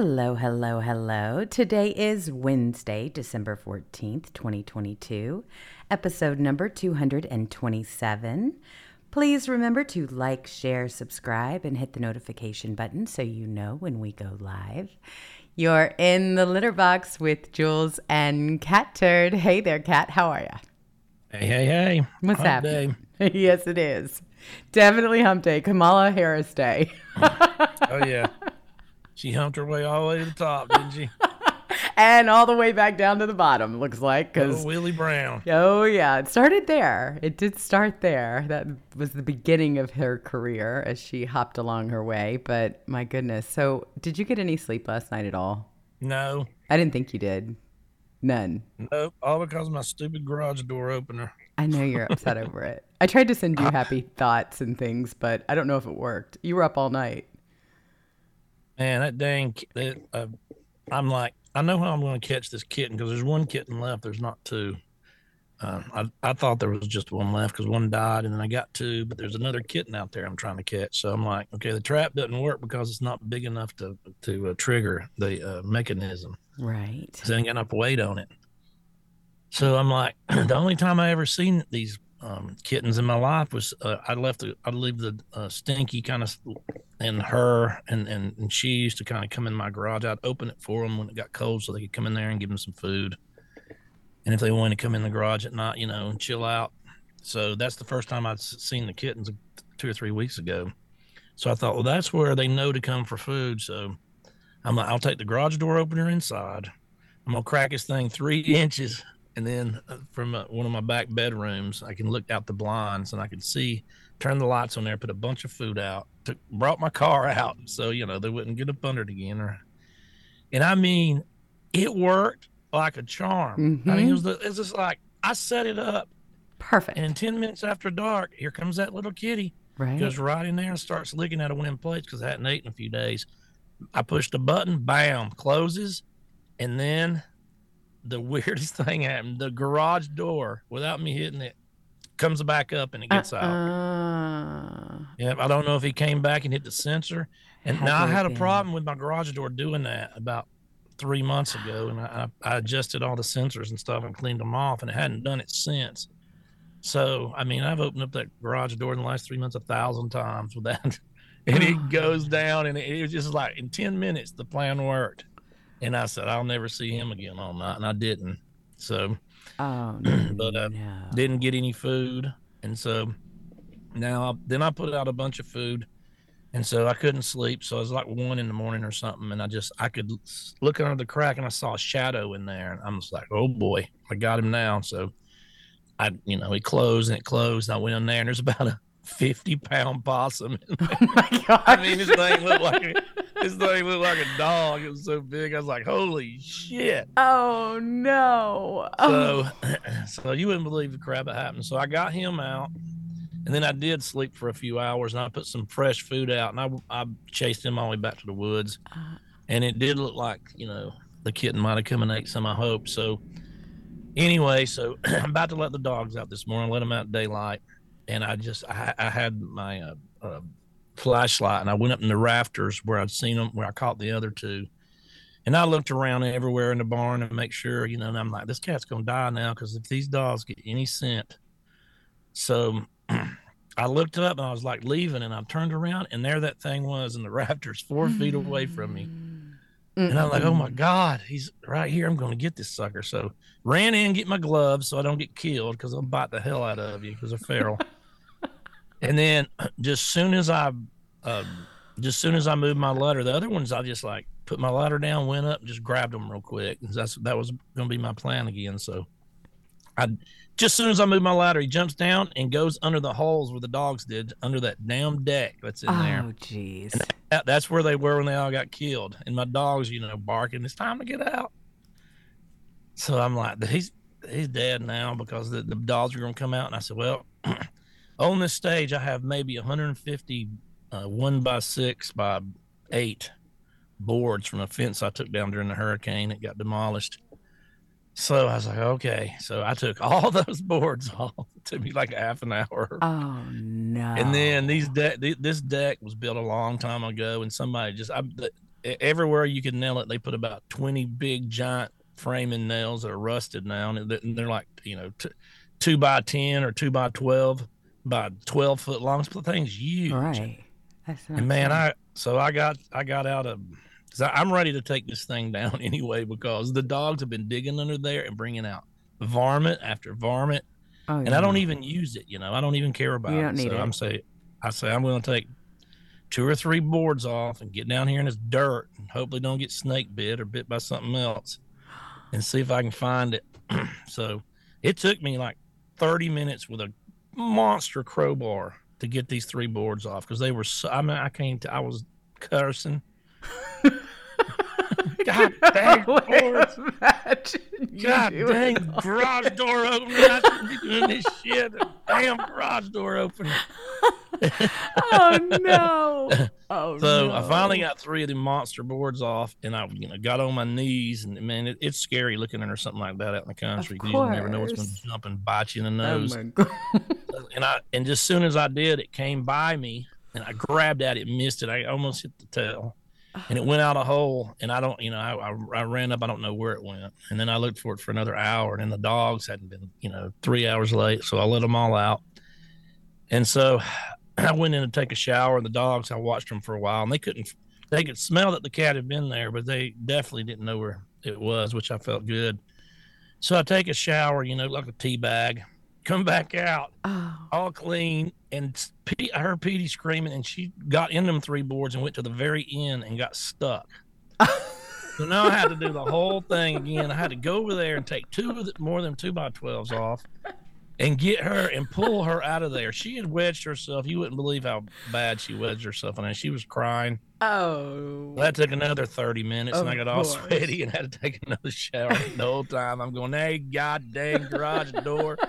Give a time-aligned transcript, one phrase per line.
[0.00, 1.44] Hello, hello, hello.
[1.44, 5.42] Today is Wednesday, December 14th, 2022,
[5.90, 8.56] episode number 227.
[9.10, 13.98] Please remember to like, share, subscribe, and hit the notification button so you know when
[13.98, 14.88] we go live.
[15.56, 19.34] You're in the litter box with Jewels and Cat Turd.
[19.34, 20.10] Hey there, Cat.
[20.10, 20.58] How are you?
[21.36, 22.06] Hey, hey, hey.
[22.20, 22.94] What's Hump happening?
[23.18, 23.32] day.
[23.34, 24.22] yes, it is.
[24.70, 25.60] Definitely hump day.
[25.60, 26.92] Kamala Harris Day.
[27.90, 28.26] Oh, yeah.
[29.18, 31.10] She humped her way all the way to the top, didn't she?
[31.96, 34.28] and all the way back down to the bottom, looks like.
[34.36, 35.42] Oh, Because Willie Brown.
[35.48, 37.18] Oh yeah, it started there.
[37.20, 38.44] It did start there.
[38.46, 42.38] That was the beginning of her career as she hopped along her way.
[42.44, 43.44] But my goodness.
[43.44, 45.68] So, did you get any sleep last night at all?
[46.00, 47.56] No, I didn't think you did.
[48.22, 48.62] None.
[48.92, 49.14] nope.
[49.20, 51.32] All because of my stupid garage door opener.
[51.56, 52.84] I know you're upset over it.
[53.00, 55.96] I tried to send you happy thoughts and things, but I don't know if it
[55.96, 56.38] worked.
[56.42, 57.26] You were up all night.
[58.78, 59.54] Man, that dang.
[59.74, 60.26] That, uh,
[60.90, 63.80] I'm like, I know how I'm going to catch this kitten because there's one kitten
[63.80, 64.02] left.
[64.02, 64.76] There's not two.
[65.60, 68.46] Um, I, I thought there was just one left because one died, and then I
[68.46, 71.00] got two, but there's another kitten out there I'm trying to catch.
[71.00, 74.50] So I'm like, okay, the trap doesn't work because it's not big enough to to
[74.50, 76.36] uh, trigger the uh, mechanism.
[76.58, 77.08] Right.
[77.10, 78.28] because I ain't got enough weight on it.
[79.50, 83.52] So I'm like, the only time I ever seen these um, kittens in my life
[83.52, 86.36] was uh, I left the I'd leave the uh, stinky kind of
[87.00, 90.04] and her and, and and she used to kind of come in my garage.
[90.04, 92.30] I'd open it for them when it got cold so they could come in there
[92.30, 93.16] and give them some food.
[94.24, 96.44] And if they wanted to come in the garage at night, you know, and chill
[96.44, 96.72] out.
[97.22, 99.30] So that's the first time I'd seen the kittens
[99.78, 100.70] two or three weeks ago.
[101.36, 103.60] So I thought, well, that's where they know to come for food.
[103.60, 103.96] So
[104.64, 106.70] I'm like, I'll take the garage door opener inside.
[107.26, 109.04] I'm gonna crack this thing three inches,
[109.38, 112.52] and then uh, from uh, one of my back bedrooms, I can look out the
[112.52, 113.84] blinds and I can see,
[114.18, 117.28] turn the lights on there, put a bunch of food out, took, brought my car
[117.28, 119.40] out so you know they wouldn't get up under it again.
[119.40, 119.56] Or,
[120.52, 121.22] and I mean,
[121.72, 123.80] it worked like a charm.
[123.86, 126.08] I mean, it was the, it's just like I set it up,
[126.58, 126.98] Perfect.
[126.98, 130.00] and ten minutes after dark, here comes that little kitty right.
[130.00, 132.66] goes right in there and starts licking at a them plates because I hadn't eaten
[132.66, 133.24] in a few days.
[133.94, 136.02] I pushed a button, bam, closes,
[136.58, 137.22] and then
[138.04, 139.38] the weirdest thing happened.
[139.38, 141.54] The garage door, without me hitting it,
[142.16, 143.44] comes back up and it gets out.
[143.44, 147.28] Uh, Yeah, I don't know if he came back and hit the sensor.
[147.64, 150.46] And now I had a problem with my garage door doing that about
[150.96, 154.40] three months ago, and I, I I adjusted all the sensors and stuff and cleaned
[154.40, 156.08] them off, and it hadn't done it since.
[156.80, 159.60] So I mean, I've opened up that garage door in the last three months a
[159.60, 160.98] thousand times with that,
[161.46, 164.82] and it goes down, and it, it was just like in ten minutes the plan
[164.82, 165.24] worked,
[165.80, 168.38] and I said I'll never see him again all night, and I didn't.
[168.76, 169.16] So
[169.58, 170.30] oh no.
[170.34, 171.02] But, uh, no.
[171.14, 172.32] didn't get any food,
[172.62, 173.12] and so
[173.94, 175.86] now I, then I put out a bunch of food,
[176.52, 177.64] and so I couldn't sleep.
[177.64, 180.10] So it was like one in the morning or something, and I just I could
[180.60, 183.26] look under the crack and I saw a shadow in there, and I'm just like,
[183.30, 184.80] oh boy, I got him now.
[184.80, 185.12] So
[185.98, 187.68] I, you know, he closed and it closed.
[187.68, 190.58] And I went in there, and there's about a 50 pound possum.
[190.80, 191.62] Oh my god.
[191.66, 192.96] I mean, this thing looked like
[193.42, 194.82] this thing looked like a dog.
[194.82, 195.54] It was so big.
[195.54, 197.08] I was like, holy shit.
[197.16, 198.88] Oh no.
[198.98, 199.50] Oh.
[199.62, 199.68] So,
[200.06, 201.64] so you wouldn't believe the crap that happened.
[201.64, 202.70] So I got him out,
[203.46, 206.30] And then I did sleep for a few hours, and I put some fresh food
[206.30, 209.16] out, and I I chased him all the way back to the woods, Uh,
[209.48, 210.92] and it did look like you know
[211.24, 212.46] the kitten might have come and ate some.
[212.46, 213.20] I hope so.
[214.16, 217.60] Anyway, so I'm about to let the dogs out this morning, let them out daylight,
[218.08, 220.40] and I just I, I had my uh, uh,
[220.98, 223.98] flashlight, and I went up in the rafters where I'd seen them, where I caught
[223.98, 224.66] the other two,
[225.46, 228.30] and I looked around everywhere in the barn to make sure, you know, and I'm
[228.30, 231.38] like, this cat's gonna die now because if these dogs get any scent,
[232.32, 236.40] so I looked up and I was like leaving, and I turned around, and there
[236.40, 239.08] that thing was in the rafters, four feet away from me.
[239.98, 240.76] And I'm like, oh my mm-hmm.
[240.76, 242.06] God, he's right here.
[242.06, 243.02] I'm going to get this sucker.
[243.02, 243.32] So
[243.64, 246.62] ran in, get my gloves so I don't get killed because I'll bite the hell
[246.62, 247.80] out of you because they're feral.
[249.02, 249.46] and then
[249.80, 250.72] just soon as I,
[251.24, 251.44] uh,
[252.00, 254.70] just soon as I moved my ladder, the other ones I just like put my
[254.70, 256.78] ladder down, went up, just grabbed them real quick.
[256.80, 258.78] That's that was going to be my plan again.
[258.78, 259.06] So
[259.96, 260.06] I
[260.56, 263.12] just as soon as I moved my ladder, he jumps down and goes under the
[263.12, 267.00] holes where the dogs did, under that damn deck that's in there Oh, jeez.
[267.30, 269.16] that, that's where they were when they all got killed.
[269.26, 271.52] And my dog's, you know, barking, it's time to get out.
[272.94, 273.92] So I'm like, he's
[274.28, 276.66] he's dead now because the, the dogs are going to come out.
[276.66, 277.24] And I said, well,
[278.18, 280.48] on this stage, I have maybe 150
[280.90, 282.40] uh, one by six by
[282.92, 283.30] eight
[284.00, 286.30] boards from a fence I took down during the hurricane.
[286.30, 287.20] It got demolished.
[288.14, 289.36] So I was like, okay.
[289.38, 291.46] So I took all those boards off.
[291.56, 292.98] It took me like a half an hour.
[293.02, 294.00] Oh no.
[294.00, 297.92] And then these deck, th- this deck was built a long time ago, and somebody
[297.92, 298.22] just I,
[298.84, 303.18] everywhere you could nail it, they put about twenty big giant framing nails that are
[303.18, 305.30] rusted now, and they're, and they're like you know t-
[305.78, 307.66] two by ten or two by twelve
[308.08, 309.22] by twelve foot long.
[309.22, 310.12] The thing's huge.
[310.12, 310.62] right.
[311.06, 311.72] That's And man.
[311.72, 313.60] I so I got I got out of.
[314.10, 317.48] Cause I, I'm ready to take this thing down anyway because the dogs have been
[317.48, 318.84] digging under there and bringing out
[319.20, 320.64] varmint after varmint
[321.08, 322.24] oh, and I don't even use it.
[322.26, 323.42] You know, I don't even care about You it.
[323.42, 323.80] don't need so it.
[323.80, 324.22] I'm say,
[324.62, 325.46] I say I'm going to take
[326.30, 329.58] two or three boards off and get down here in this dirt and hopefully don't
[329.58, 331.58] get snake bit or bit by something else,
[332.32, 333.44] and see if I can find it.
[334.08, 334.42] so
[334.82, 335.56] it took me like
[335.96, 336.92] 30 minutes with a
[337.38, 340.64] monster crowbar to get these three boards off because they were.
[340.64, 341.64] So, I mean, I can't.
[341.66, 342.04] I was
[342.40, 343.02] cursing.
[345.24, 346.76] God dang boards.
[346.78, 350.10] Imagine God dang, garage door open.
[350.12, 351.72] I doing this shit.
[352.06, 353.48] Damn garage door open.
[355.12, 356.30] Oh no.
[356.70, 357.32] Oh So no.
[357.34, 360.52] I finally got three of the monster boards off, and I, you know, got on
[360.52, 363.54] my knees, and man, it, it's scary looking under something like that out in the
[363.54, 363.98] country.
[364.04, 366.36] You never know what's going to jump and bite you in the Oh nose.
[366.36, 366.68] my god.
[367.54, 371.00] and I, and just soon as I did, it came by me, and I grabbed
[371.00, 371.70] at it, missed it.
[371.70, 372.94] I almost hit the tail,
[373.48, 374.54] and it went out a hole.
[374.60, 376.22] And I don't, you know, I, I, I ran up.
[376.22, 378.74] I don't know where it went, and then I looked for it for another hour,
[378.74, 381.76] and then the dogs hadn't been, you know, three hours late, so I let them
[381.76, 382.22] all out.
[383.30, 383.80] And so
[384.38, 386.80] I went in to take a shower, and the dogs, I watched them for a
[386.80, 387.52] while, and they couldn't,
[387.90, 391.02] they could smell that the cat had been there, but they definitely didn't know where
[391.22, 392.58] it was, which I felt good.
[393.40, 395.62] So I take a shower, you know, like a tea bag,
[396.08, 397.36] come back out Oh.
[397.52, 398.32] all clean.
[398.50, 398.74] And
[399.04, 402.22] P- I heard Petey screaming, and she got in them three boards and went to
[402.22, 403.86] the very end and got stuck.
[405.16, 407.10] so now I had to do the whole thing again.
[407.10, 409.50] I had to go over there and take two of the, more than two by
[409.50, 410.22] twelves off,
[410.98, 412.90] and get her and pull her out of there.
[412.92, 414.06] She had wedged herself.
[414.06, 417.18] You wouldn't believe how bad she wedged herself, and she was crying.
[417.42, 418.34] Oh.
[418.36, 420.38] That took another 30 minutes, and I got all course.
[420.46, 423.00] sweaty and had to take another shower the whole time.
[423.02, 425.36] I'm going, hey, goddamn garage door.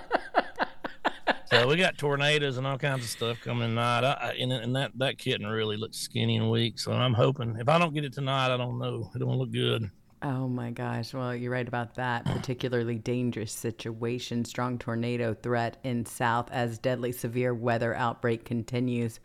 [1.51, 4.03] so we got tornadoes and all kinds of stuff coming tonight.
[4.03, 6.79] I, and, and that, that kitten really looks skinny and weak.
[6.79, 9.09] So I'm hoping if I don't get it tonight, I don't know.
[9.15, 9.89] It don't look good.
[10.21, 11.13] Oh my gosh.
[11.13, 12.25] Well, you're right about that.
[12.25, 14.43] Particularly dangerous situation.
[14.43, 19.19] Strong tornado threat in south as deadly severe weather outbreak continues.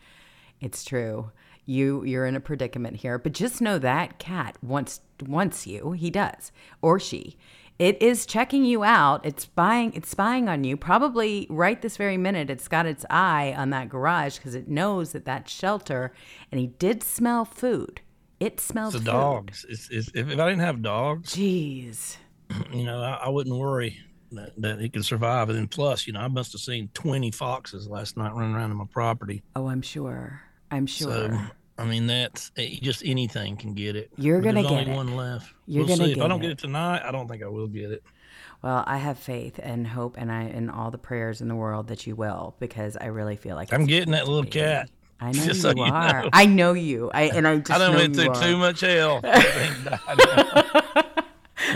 [0.61, 1.33] It's true.
[1.67, 5.93] You you're in a predicament here, but just know that cat wants wants you.
[5.93, 6.53] He does.
[6.81, 7.39] Or she.
[7.79, 9.27] It is checking you out.
[9.27, 10.77] It's spying it's spying on you.
[10.77, 15.13] Probably right this very minute it's got its eye on that garage because it knows
[15.13, 16.13] that that shelter
[16.53, 18.01] and he did smell food.
[18.39, 19.17] It smelled It's the food.
[19.17, 19.67] dogs.
[19.69, 22.17] It's, it's, if, if I didn't have dogs, Jeez.
[22.73, 23.97] you know, I, I wouldn't worry
[24.33, 25.49] that, that he could survive.
[25.49, 28.71] And then plus, you know, I must have seen 20 foxes last night running around
[28.71, 29.43] on my property.
[29.57, 30.41] Oh, I'm sure.
[30.71, 31.11] I'm sure.
[31.13, 31.39] So,
[31.79, 34.11] I mean, that's eh, just anything can get it.
[34.17, 34.97] You're gonna there's only get it.
[34.97, 35.53] one left.
[35.67, 36.13] You're we'll gonna see.
[36.13, 36.43] If I don't it.
[36.43, 38.03] get it tonight, I don't think I will get it.
[38.63, 41.89] well, I have faith and hope, and I and all the prayers in the world
[41.89, 44.89] that you will, because I really feel like I'm getting that little cat.
[45.21, 46.23] I know Just you so you are.
[46.25, 46.31] know.
[46.33, 47.11] I know you.
[47.13, 48.43] I and I just I know went you through are.
[48.43, 49.21] too much hell.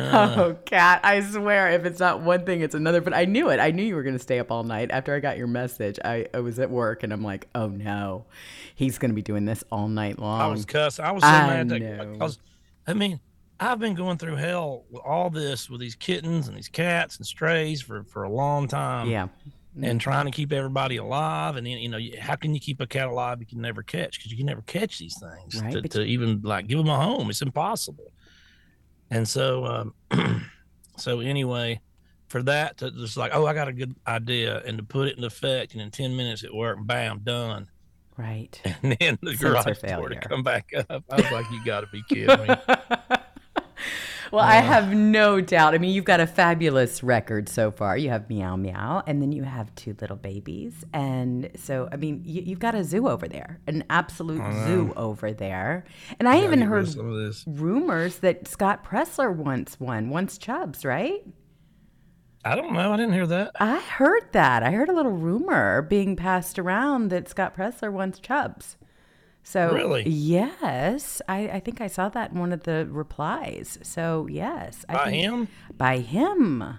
[0.39, 1.01] Oh, cat!
[1.05, 3.01] I swear, if it's not one thing, it's another.
[3.01, 3.61] But I knew it.
[3.61, 4.91] I knew you were going to stay up all night.
[4.91, 8.27] After I got your message, I, I was at work and I'm like, oh no,
[8.75, 10.41] he's going to be doing this all night long.
[10.41, 11.05] I was cussing.
[11.05, 12.39] I was so I mad that because
[12.87, 13.21] I mean,
[13.61, 17.27] I've been going through hell with all this with these kittens and these cats and
[17.27, 19.09] strays for for a long time.
[19.09, 19.29] yeah.
[19.75, 19.99] And mm-hmm.
[19.99, 23.07] trying to keep everybody alive, and then you know, how can you keep a cat
[23.07, 24.19] alive you can never catch?
[24.19, 26.97] Because you can never catch these things Right, to, to even like give them a
[26.97, 27.31] home.
[27.31, 28.11] It's impossible.
[29.11, 29.65] And so,
[30.13, 30.45] um,
[30.97, 31.81] so anyway,
[32.29, 35.19] for that to just like, oh, I got a good idea, and to put it
[35.19, 36.87] in effect, and in ten minutes it worked.
[36.87, 37.69] Bam, done.
[38.17, 38.61] Right.
[38.83, 41.05] And then the Sensor garage door to come back up.
[41.11, 42.49] I was like, you got to be kidding me.
[44.31, 45.75] Well, I have no doubt.
[45.75, 47.97] I mean, you've got a fabulous record so far.
[47.97, 50.85] You have Meow Meow, and then you have two little babies.
[50.93, 55.33] And so, I mean, you, you've got a zoo over there, an absolute zoo over
[55.33, 55.85] there.
[56.19, 57.45] And I even heard some of this.
[57.47, 61.25] rumors that Scott Presler once won, once Chubbs, right?
[62.45, 62.93] I don't know.
[62.93, 63.53] I didn't hear that.
[63.59, 64.63] I heard that.
[64.63, 68.77] I heard a little rumor being passed around that Scott Presler wants Chubbs.
[69.43, 70.07] So Really?
[70.09, 73.79] yes, I, I think I saw that in one of the replies.
[73.83, 75.49] So yes, I By him?
[75.77, 76.79] By him.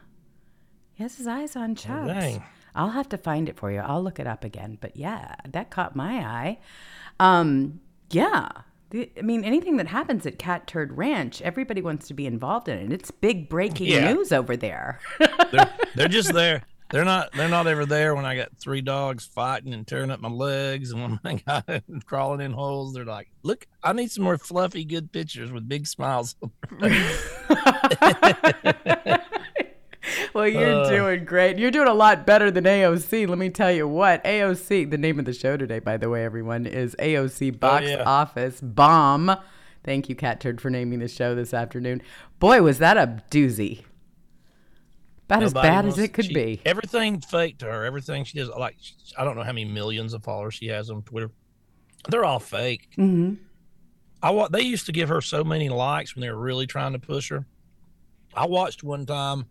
[0.94, 2.44] He has his eyes on dang.
[2.76, 3.80] I'll have to find it for you.
[3.80, 4.78] I'll look it up again.
[4.80, 6.60] But yeah, that caught my eye.
[7.20, 7.80] Um,
[8.12, 8.50] yeah.
[8.92, 12.68] The, I mean, anything that happens at Cat Turd Ranch, everybody wants to be involved
[12.70, 12.92] in it.
[12.92, 14.14] It's big breaking Yeah.
[14.14, 15.00] news over there.
[15.52, 16.64] They're, they're just there.
[16.92, 17.32] They're not.
[17.34, 20.92] They're not ever there when I got three dogs fighting and tearing up my legs,
[20.92, 22.94] and when I got crawling in holes.
[22.94, 26.36] They're like, "Look, I need some more fluffy, good pictures with big smiles."
[30.34, 30.90] Well, you're Uh.
[30.90, 31.58] doing great.
[31.58, 33.28] You're doing a lot better than AOC.
[33.28, 34.24] Let me tell you what.
[34.24, 37.90] AOC, the name of the show today, by the way, everyone, is AOC Box Oh,
[37.90, 38.04] yeah.
[38.04, 39.36] Office Bomb.
[39.84, 42.02] Thank you, Cat Turd, for naming the show this afternoon.
[42.40, 43.84] Boy, was that a doozy.
[45.30, 46.62] About as bad as it could she- be.
[46.66, 47.86] Everything fake to her.
[47.86, 48.50] Everything she does.
[48.50, 48.76] Like
[49.18, 51.30] I don't know how many millions of followers she has on Twitter.
[52.10, 52.88] They're all fake.
[52.96, 53.34] hmm
[54.22, 56.94] I wa- they used to give her so many likes when they were really trying
[56.94, 57.46] to push her.
[58.34, 59.46] I watched one time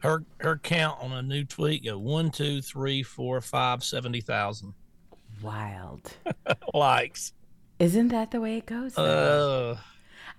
[0.00, 4.74] her her count on a new tweet go one, two, three, four, five, seventy thousand
[5.42, 6.12] Wild.
[6.74, 7.32] likes.
[7.78, 8.94] Isn't that the way it goes?
[8.94, 9.72] though?
[9.72, 9.78] Uh,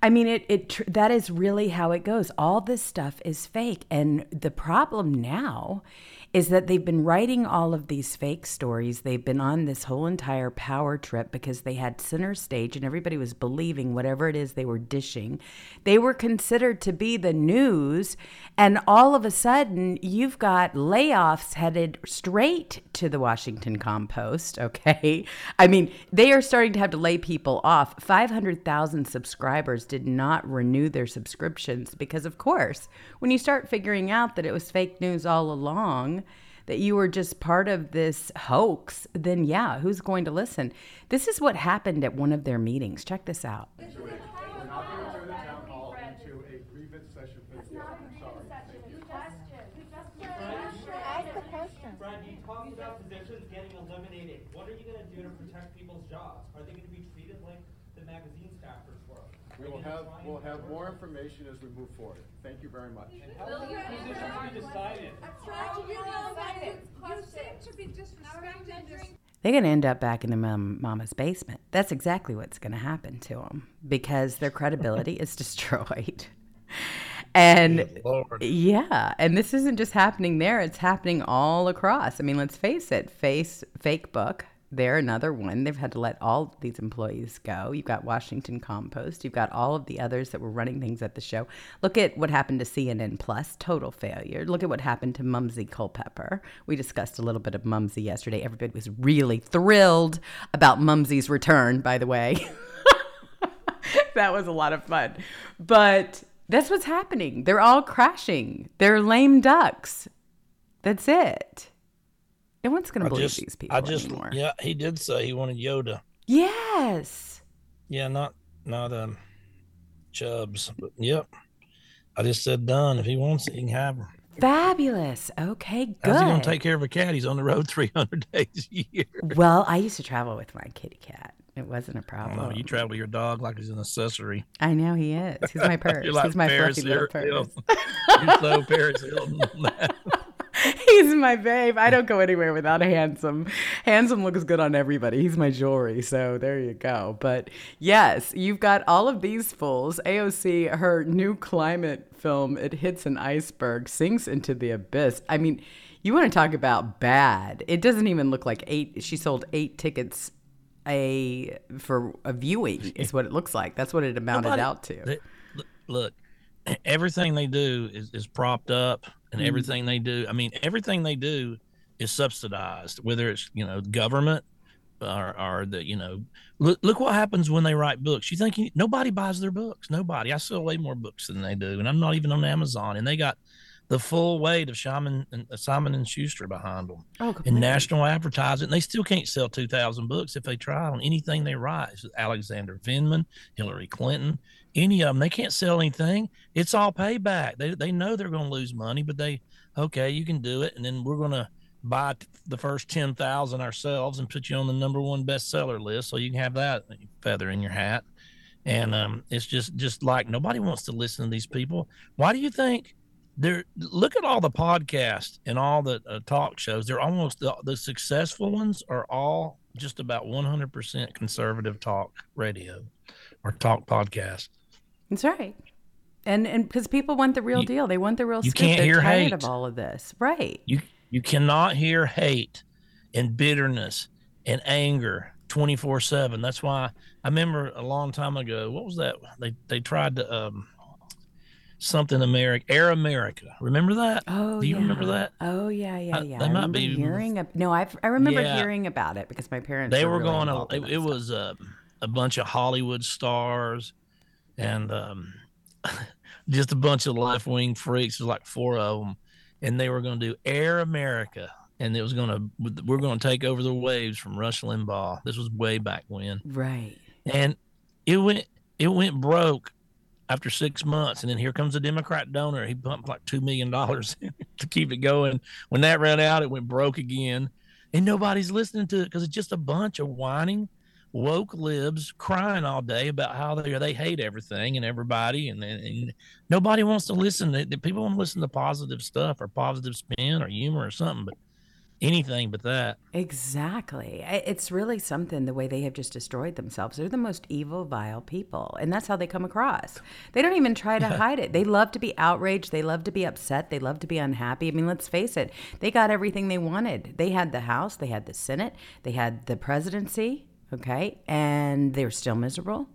[0.02, 2.32] I mean, it, it tr- that is really how it goes.
[2.38, 3.86] All this stuff is fake.
[3.90, 5.84] And the problem now
[6.32, 9.02] is that they've been writing all of these fake stories.
[9.02, 13.18] They've been on this whole entire power trip because they had center stage and everybody
[13.18, 15.40] was believing whatever it is they were dishing.
[15.86, 18.16] They were considered to be the news.
[18.58, 24.58] And all of a sudden, you've got layoffs headed straight to the Washington Compost.
[24.70, 25.26] Okay.
[25.58, 27.96] I mean, they are starting to have to lay people off.
[28.04, 34.36] 500,000 subscribers did not renew their subscriptions because, of course, when you start figuring out
[34.36, 36.20] that it was fake news all along,
[36.70, 40.72] that you were just part of this hoax, then yeah, who's going to listen?
[41.10, 43.04] This is what happened at one of their meetings.
[43.04, 43.70] Check this out.
[43.80, 48.14] We're not going to turn the town hall into a grievance session for the I'm
[48.22, 48.46] sorry.
[48.54, 49.02] Thank you.
[51.10, 51.90] Ask the question.
[51.98, 54.46] Brad, you talked about positions getting eliminated.
[54.54, 56.46] What are you going to do to protect people's jobs?
[56.54, 57.66] Are they going to be treated like
[57.98, 59.26] the magazine staffers were?
[59.58, 62.19] We will have, we'll have more information as we move forward.
[62.72, 63.12] Thank you very much.
[63.38, 65.12] How will your positions be decided?
[67.16, 69.08] You seem to be disrespecting this.
[69.42, 71.62] They're going to end up back in the mom, mama's basement.
[71.72, 76.26] That's exactly what's going to happen to them because their credibility is destroyed.
[77.36, 78.42] And Lord.
[78.42, 82.20] yeah, and this isn't just happening there, it's happening all across.
[82.20, 85.64] I mean, let's face it, Face Fake Book, they're another one.
[85.64, 87.72] They've had to let all these employees go.
[87.72, 91.16] You've got Washington Compost, you've got all of the others that were running things at
[91.16, 91.48] the show.
[91.82, 94.46] Look at what happened to CNN Plus, total failure.
[94.46, 96.42] Look at what happened to Mumsy Culpepper.
[96.68, 98.42] We discussed a little bit of Mumsy yesterday.
[98.42, 100.20] Everybody was really thrilled
[100.54, 102.48] about Mumsy's return, by the way.
[104.14, 105.16] that was a lot of fun.
[105.60, 107.44] But that's what's happening.
[107.44, 108.70] They're all crashing.
[108.78, 110.08] They're lame ducks.
[110.82, 111.69] That's it.
[112.64, 114.30] No one's going to I believe just, these people I just, anymore.
[114.34, 116.02] yeah, he did say he wanted Yoda.
[116.28, 117.42] Yes.
[117.88, 118.34] Yeah, not,
[118.66, 119.18] not um,
[120.12, 121.28] Chubbs, but yep.
[122.18, 123.00] I just said done.
[123.00, 124.08] If he wants it, he can have her.
[124.42, 125.32] Fabulous.
[125.40, 125.96] Okay, good.
[126.04, 127.14] How's he gonna take care of a cat?
[127.14, 129.06] He's on the road 300 days a year.
[129.36, 131.34] well, I used to travel with my kitty cat.
[131.56, 132.38] It wasn't a problem.
[132.38, 132.56] don't.
[132.56, 134.46] You travel your dog like he's an accessory.
[134.62, 135.52] I know he is.
[135.52, 136.06] He's my purse.
[136.06, 137.64] You're like He's my Paris fluffy little Hilton.
[137.68, 137.78] purse.
[138.24, 139.42] You're so Paris Hilton.
[140.88, 141.78] He's my babe.
[141.78, 143.48] I don't go anywhere without a handsome.
[143.86, 145.22] Handsome looks good on everybody.
[145.22, 146.02] He's my jewelry.
[146.02, 147.18] So there you go.
[147.20, 147.50] But
[147.80, 150.00] yes, you've got all of these fools.
[150.06, 155.22] AOC, her new climate film, It Hits an Iceberg, sinks into the abyss.
[155.30, 155.62] I mean,
[156.02, 157.64] you want to talk about bad.
[157.68, 159.04] It doesn't even look like eight.
[159.04, 160.32] She sold eight tickets
[160.88, 163.76] a for a viewing is what it looks like.
[163.76, 165.02] That's what it amounted Nobody- out to.
[165.06, 165.20] They-
[165.56, 166.14] look- look,
[166.86, 169.48] everything they do is, is propped up, and mm-hmm.
[169.48, 170.26] everything they do.
[170.28, 171.58] I mean, everything they do
[172.00, 174.44] is subsidized, whether it's you know government
[175.02, 176.24] or, or the you know
[176.60, 178.32] look look what happens when they write books.
[178.32, 179.90] You think you, nobody buys their books?
[179.90, 180.34] Nobody.
[180.34, 183.06] I sell way more books than they do, and I'm not even on Amazon, and
[183.06, 183.38] they got
[183.90, 188.06] the full weight of Simon and uh, Simon and Schuster behind them Oh, and national
[188.06, 188.70] advertising.
[188.70, 191.90] They still can't sell 2,000 books if they try on anything they write.
[191.94, 194.38] It's Alexander Vindman, Hillary Clinton,
[194.80, 195.20] any of them.
[195.20, 196.30] They can't sell anything.
[196.56, 197.58] It's all payback.
[197.58, 199.42] They, they know they're going to lose money, but they,
[199.78, 200.74] okay, you can do it.
[200.76, 201.48] And then we're going to
[201.84, 202.16] buy
[202.48, 206.32] the first 10,000 ourselves and put you on the number one bestseller list so you
[206.32, 206.86] can have that
[207.22, 208.04] feather in your hat.
[208.66, 211.88] And um, it's just, just like nobody wants to listen to these people.
[212.16, 212.96] Why do you think?
[213.38, 216.86] They're, look at all the podcasts and all the uh, talk shows.
[216.86, 222.84] They're almost the, the successful ones are all just about 100% conservative talk radio
[223.46, 224.50] or talk podcast.
[225.10, 225.56] That's right.
[226.26, 228.42] And and because people want the real You- deal, they want the real.
[228.44, 228.66] you scoop.
[228.66, 229.32] can't They're hear hate.
[229.34, 230.62] of all of this, right?
[230.66, 232.64] You you cannot hear hate
[233.14, 234.08] and bitterness
[234.46, 236.42] and anger 24/7.
[236.42, 236.90] That's why
[237.24, 239.16] I remember a long time ago, what was that?
[239.40, 240.68] They they tried to um
[241.82, 243.56] something America, Air America.
[243.62, 244.24] Remember that?
[244.28, 244.82] Oh, Do you yeah.
[244.82, 245.32] remember that?
[245.40, 246.38] Oh yeah, yeah, Uh, yeah.
[246.40, 247.40] they I might be- hearing.
[247.40, 248.58] a, no, I I remember Yeah.
[248.58, 249.96] hearing about it because my parents.
[249.96, 251.56] they were, were really going in it, it was a,
[252.02, 253.94] a bunch of hollywood stars
[254.60, 255.34] and um,
[256.50, 259.18] just a bunch of left-wing freaks there's like four of them
[259.62, 263.18] and they were going to do air america and it was going to we're going
[263.18, 265.24] to take over the waves from rush limbaugh.
[265.24, 266.42] This was way back when.
[266.46, 266.96] Right.
[267.26, 267.56] and
[268.06, 268.46] it went
[268.78, 269.72] it went broke
[270.30, 272.66] after six months and then here comes a democrat donor.
[272.66, 274.16] He pumped like two million dollars
[274.60, 275.40] to keep it going.
[275.70, 277.50] When that ran out it went broke again.
[277.92, 280.70] And nobody's listening to it because it's just a bunch of whining
[281.12, 286.14] woke libs crying all day about how they they hate everything and everybody and, and
[286.50, 290.42] nobody wants to listen the people want to listen to positive stuff or positive spin
[290.42, 291.34] or humor or something but
[292.02, 294.24] anything but that Exactly.
[294.24, 296.98] It's really something the way they have just destroyed themselves.
[296.98, 298.78] They're the most evil, vile people.
[298.80, 300.00] And that's how they come across.
[300.34, 301.54] They don't even try to hide it.
[301.54, 302.72] They love to be outraged.
[302.72, 303.72] They love to be upset.
[303.72, 304.68] They love to be unhappy.
[304.68, 307.16] I mean, let's face it, they got everything they wanted.
[307.18, 311.20] They had the House, they had the Senate, they had the presidency, okay?
[311.28, 312.88] And they're still miserable.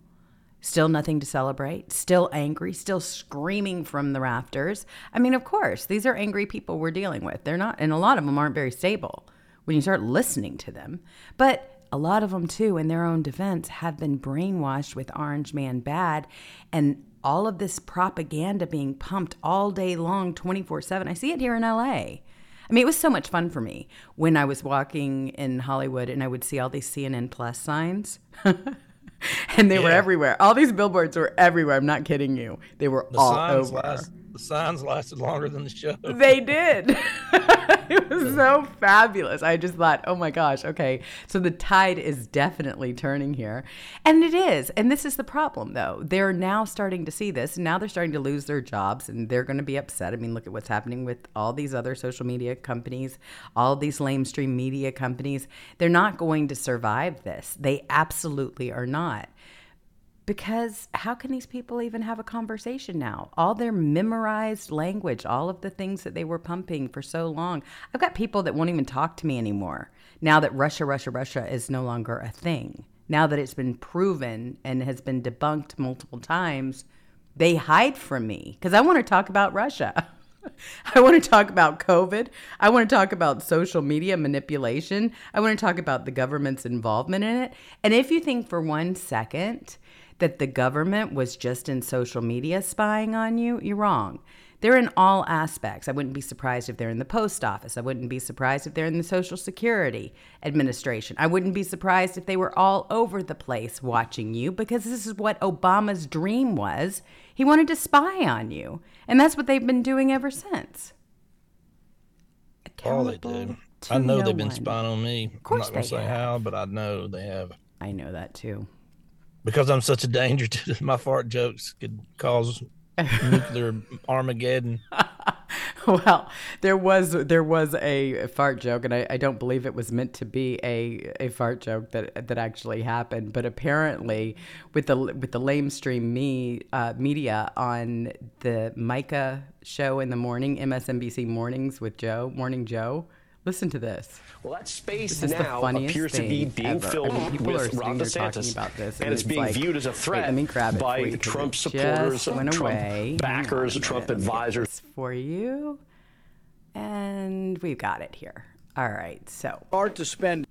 [0.60, 4.86] Still nothing to celebrate, still angry, still screaming from the rafters.
[5.12, 7.44] I mean, of course, these are angry people we're dealing with.
[7.44, 9.26] They're not, and a lot of them aren't very stable
[9.64, 11.00] when you start listening to them.
[11.36, 15.52] But a lot of them, too, in their own defense, have been brainwashed with Orange
[15.52, 16.26] Man bad
[16.72, 21.08] and all of this propaganda being pumped all day long, 24 7.
[21.08, 22.16] I see it here in LA.
[22.68, 26.08] I mean, it was so much fun for me when I was walking in Hollywood
[26.08, 28.18] and I would see all these CNN Plus signs.
[28.44, 30.40] and they were everywhere.
[30.40, 31.76] All these billboards were everywhere.
[31.76, 32.58] I'm not kidding you.
[32.78, 33.76] They were the all over.
[33.76, 36.90] last, the signs lasted longer than the show They did.
[37.88, 39.44] it was so fabulous.
[39.44, 41.02] I just thought, oh my gosh, okay.
[41.28, 43.62] So the tide is definitely turning here.
[44.04, 44.70] And it is.
[44.70, 46.00] And this is the problem, though.
[46.02, 47.56] They're now starting to see this.
[47.56, 50.12] Now they're starting to lose their jobs and they're going to be upset.
[50.12, 53.18] I mean, look at what's happening with all these other social media companies,
[53.54, 55.46] all these lamestream media companies.
[55.78, 57.56] They're not going to survive this.
[57.60, 59.28] They absolutely are not.
[60.26, 63.28] Because how can these people even have a conversation now?
[63.36, 67.62] All their memorized language, all of the things that they were pumping for so long.
[67.92, 69.90] I've got people that won't even talk to me anymore
[70.24, 72.84] now that Russia, Russia, Russia is no longer a thing.
[73.08, 76.86] Now that it's been proven and has been debunked multiple times,
[77.36, 80.08] they hide from me because I want to talk about Russia.
[80.94, 82.28] I want to talk about COVID.
[82.60, 85.12] I want to talk about social media manipulation.
[85.34, 87.52] I want to talk about the government's involvement in it.
[87.82, 89.76] And if you think for one second
[90.18, 94.20] that the government was just in social media spying on you, you're wrong.
[94.60, 95.88] They're in all aspects.
[95.88, 97.76] I wouldn't be surprised if they're in the post office.
[97.76, 101.16] I wouldn't be surprised if they're in the Social Security Administration.
[101.18, 105.06] I wouldn't be surprised if they were all over the place watching you because this
[105.06, 107.02] is what Obama's dream was.
[107.34, 108.80] He wanted to spy on you.
[109.06, 110.94] And that's what they've been doing ever since.
[112.84, 113.56] all they do
[113.90, 115.96] i know no they've been spying on me Of course i'm not going to say
[115.96, 116.08] have.
[116.08, 118.66] how but i know they have I know that too.
[119.44, 122.62] Because I'm such a danger to my fart jokes could cause
[123.30, 123.74] nuclear
[124.08, 124.80] Armageddon.
[125.86, 126.30] well,
[126.60, 130.14] there was there was a fart joke, and I, I don't believe it was meant
[130.14, 133.32] to be a, a fart joke that that actually happened.
[133.32, 134.36] But apparently,
[134.72, 140.58] with the with the lamestream me uh, media on the Mika show in the morning,
[140.58, 143.06] MSNBC mornings with Joe, Morning Joe.
[143.44, 144.20] Listen to this.
[144.44, 146.86] Well, that space This is the now funniest appears to be being ever.
[146.86, 149.40] I filled mean, people are with Ron DeSantis, about this, and and it's it's being
[149.40, 152.60] like- viewed as a threat let grab it by you 'cause Trump supporters, just Trump
[152.60, 153.16] away.
[153.18, 154.10] Backers, Trump minute.
[154.10, 154.82] Let me get advisors.
[154.94, 155.78] for you,
[156.74, 158.44] and we've got it here.
[158.76, 160.46] All right, so hard to spend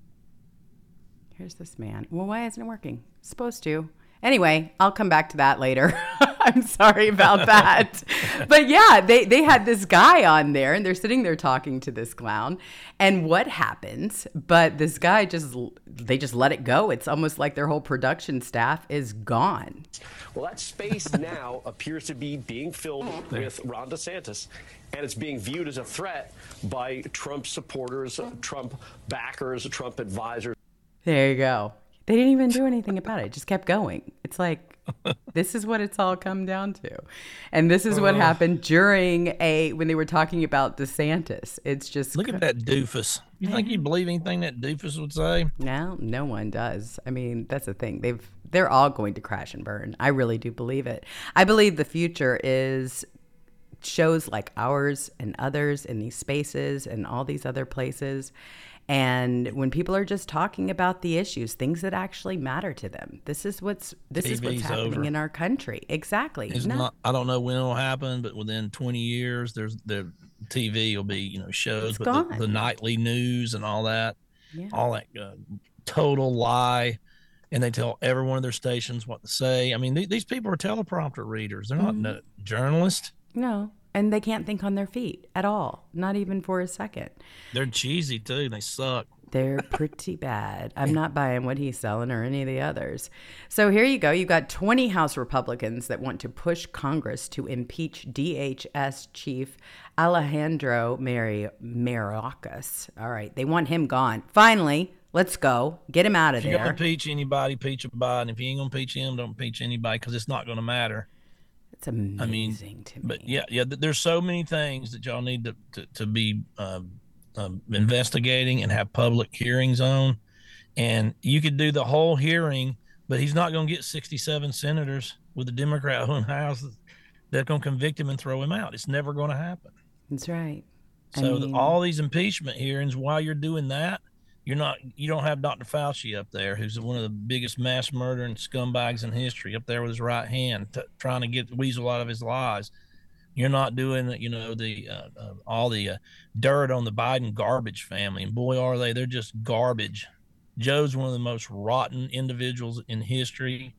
[1.36, 2.06] Here's this man.
[2.12, 3.04] Well, why isn't it working?
[3.20, 3.90] It's supposed to.
[4.22, 6.00] Anyway, I'll come back to that later.
[6.46, 8.04] I'm sorry about that.
[8.48, 11.92] but yeah, they, they had this guy on there and they're sitting there talking to
[11.92, 12.58] this clown.
[13.00, 14.28] And what happens?
[14.36, 16.90] But this guy just, they just let it go.
[16.90, 19.86] It's almost like their whole production staff is gone.
[20.36, 24.48] Well, that space now appears to be being filled with Ron DeSantis,
[24.94, 26.34] and it's being viewed as a threat
[26.66, 30.56] by Trump supporters, Trump backers, Trump advisors.
[31.06, 31.74] There you go.
[32.06, 33.28] They didn't even do anything about it.
[33.28, 34.12] It just kept going.
[34.24, 34.78] It's like
[35.34, 36.98] this is what it's all come down to.
[37.52, 41.60] And this is what happened during a when they were talking about DeSantis.
[41.64, 43.22] It's just Look at that doofus.
[43.40, 45.48] You think you'd believe anything that doofus would say?
[45.58, 47.00] No, no one does.
[47.06, 48.02] I mean, that's the thing.
[48.02, 49.96] They've they're all going to crash and burn.
[50.00, 51.06] I really do believe it.
[51.36, 53.06] I believe the future is
[53.82, 58.32] shows like ours and others in these spaces and all these other places.
[58.90, 63.22] And when people are just talking about the issues, things that actually matter to them.
[63.26, 65.04] This is what's this is what's happening over.
[65.06, 65.82] in our country.
[65.88, 66.50] Exactly.
[66.50, 66.94] It's No- not.
[67.06, 70.12] I don't know when it'll happen, but within 20 years, there's the
[70.50, 74.18] TV will be you know shows, but the, the nightly news and all that,
[74.54, 74.68] Yeah.
[74.74, 75.32] all that uh,
[75.86, 77.00] total lie,
[77.54, 79.74] and they tell every one of their stations what to say.
[79.74, 81.70] I mean, th- these people are teleprompter readers.
[81.70, 82.02] They're not Mm-hmm.
[82.02, 83.14] no, journalists.
[83.34, 83.72] No.
[83.94, 85.88] And they can't think on their feet at all.
[85.94, 87.10] Not even for a second.
[87.54, 88.50] They're cheesy too.
[88.50, 89.08] They suck.
[89.34, 90.74] They're pretty bad.
[90.78, 93.10] I'm not buying what he's selling or any of the others.
[93.50, 94.12] So here you go.
[94.12, 99.58] You've got 20 House Republicans that want to push Congress to impeach DHS Chief
[99.98, 102.90] Alejandro Mary Mayorkas.
[103.00, 103.36] All right.
[103.36, 104.24] They want him gone.
[104.28, 105.80] Finally, let's go.
[105.92, 108.32] Get him out of If you're gonna impeach anybody, impeach Biden.
[108.32, 111.08] If you ain't gonna impeach him, don't impeach anybody because it's not gonna matter.
[111.88, 113.04] It's amazing to me.
[113.06, 116.92] But yeah, yeah, there's so many things that y'all need to to, to be um,
[117.36, 120.18] um, investigating and have public hearings on,
[120.78, 122.78] and you could do the whole hearing,
[123.10, 126.64] but he's not going to get 67 senators with the Democrat-owned House
[127.32, 128.74] that's going to convict him and throw him out.
[128.74, 129.72] It's never going to happen.
[130.10, 130.64] That's right.
[131.16, 134.00] I So the- mean- all these impeachment hearings, while you're doing that,
[134.46, 135.66] you're not you don't have Dr.
[135.66, 139.82] Fauci up there, who's one of the biggest mass murdering scumbags in history, up there
[139.82, 142.72] with his right hand, t- trying to get the weasel out of his lies.
[143.36, 145.98] You're not doing you know the uh, uh, all the uh,
[146.40, 148.94] dirt on the Biden garbage family, and boy are they!
[148.94, 150.08] They're just garbage.
[150.58, 153.76] Joe's one of the most rotten individuals in history.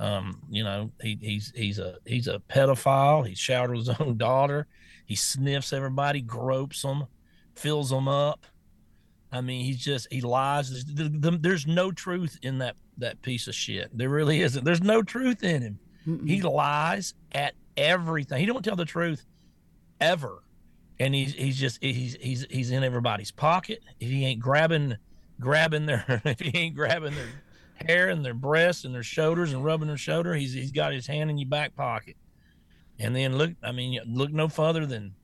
[0.00, 3.26] Um, you know, he, he's he's a he's a pedophile.
[3.26, 4.66] He showered with his own daughter.
[5.04, 7.06] He sniffs everybody, gropes them,
[7.54, 8.46] fills them up.
[9.30, 10.70] I mean, he's just he lies.
[10.70, 13.96] There's, the, the, there's no truth in that that piece of shit.
[13.96, 14.64] There really isn't.
[14.64, 15.78] There's no truth in him.
[16.26, 18.40] He lies at everything.
[18.40, 19.26] He don't tell the truth
[20.00, 20.42] ever.
[20.98, 23.82] And he's he's just he's he's he's in everybody's pocket.
[24.00, 24.96] If he ain't grabbing
[25.38, 27.28] grabbing their if he ain't grabbing their
[27.86, 31.06] hair and their breasts and their shoulders and rubbing their shoulder, he's he's got his
[31.06, 32.16] hand in your back pocket.
[32.98, 35.14] And then look, I mean, look no further than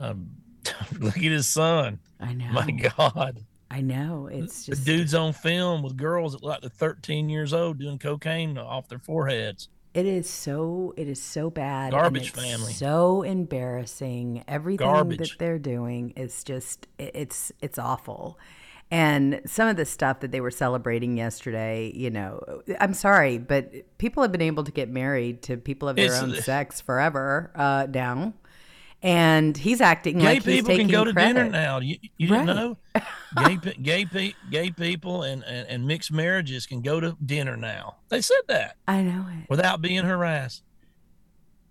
[0.00, 0.30] um,
[0.98, 1.98] look at his son.
[2.20, 2.52] I know.
[2.52, 3.44] My God.
[3.70, 4.28] I know.
[4.30, 7.98] It's just The dude's on film with girls that like they're 13 years old doing
[7.98, 9.68] cocaine off their foreheads.
[9.94, 11.90] It is so it is so bad.
[11.92, 12.72] Garbage family.
[12.72, 14.44] So embarrassing.
[14.48, 15.18] Everything Garbage.
[15.30, 18.38] that they're doing is just it's it's awful.
[18.90, 23.72] And some of the stuff that they were celebrating yesterday, you know, I'm sorry, but
[23.96, 27.50] people have been able to get married to people of their It's- own sex forever
[27.54, 28.34] uh, now.
[29.02, 31.34] And he's acting Gay like he's people can go to credit.
[31.34, 31.80] dinner now.
[31.80, 32.54] You, you didn't Right.
[32.56, 32.76] know?
[33.48, 37.96] Gay, gay, pe- gay people and, and, and mixed marriages can go to dinner now.
[38.10, 39.48] They said that I know it.
[39.48, 40.62] without being harassed.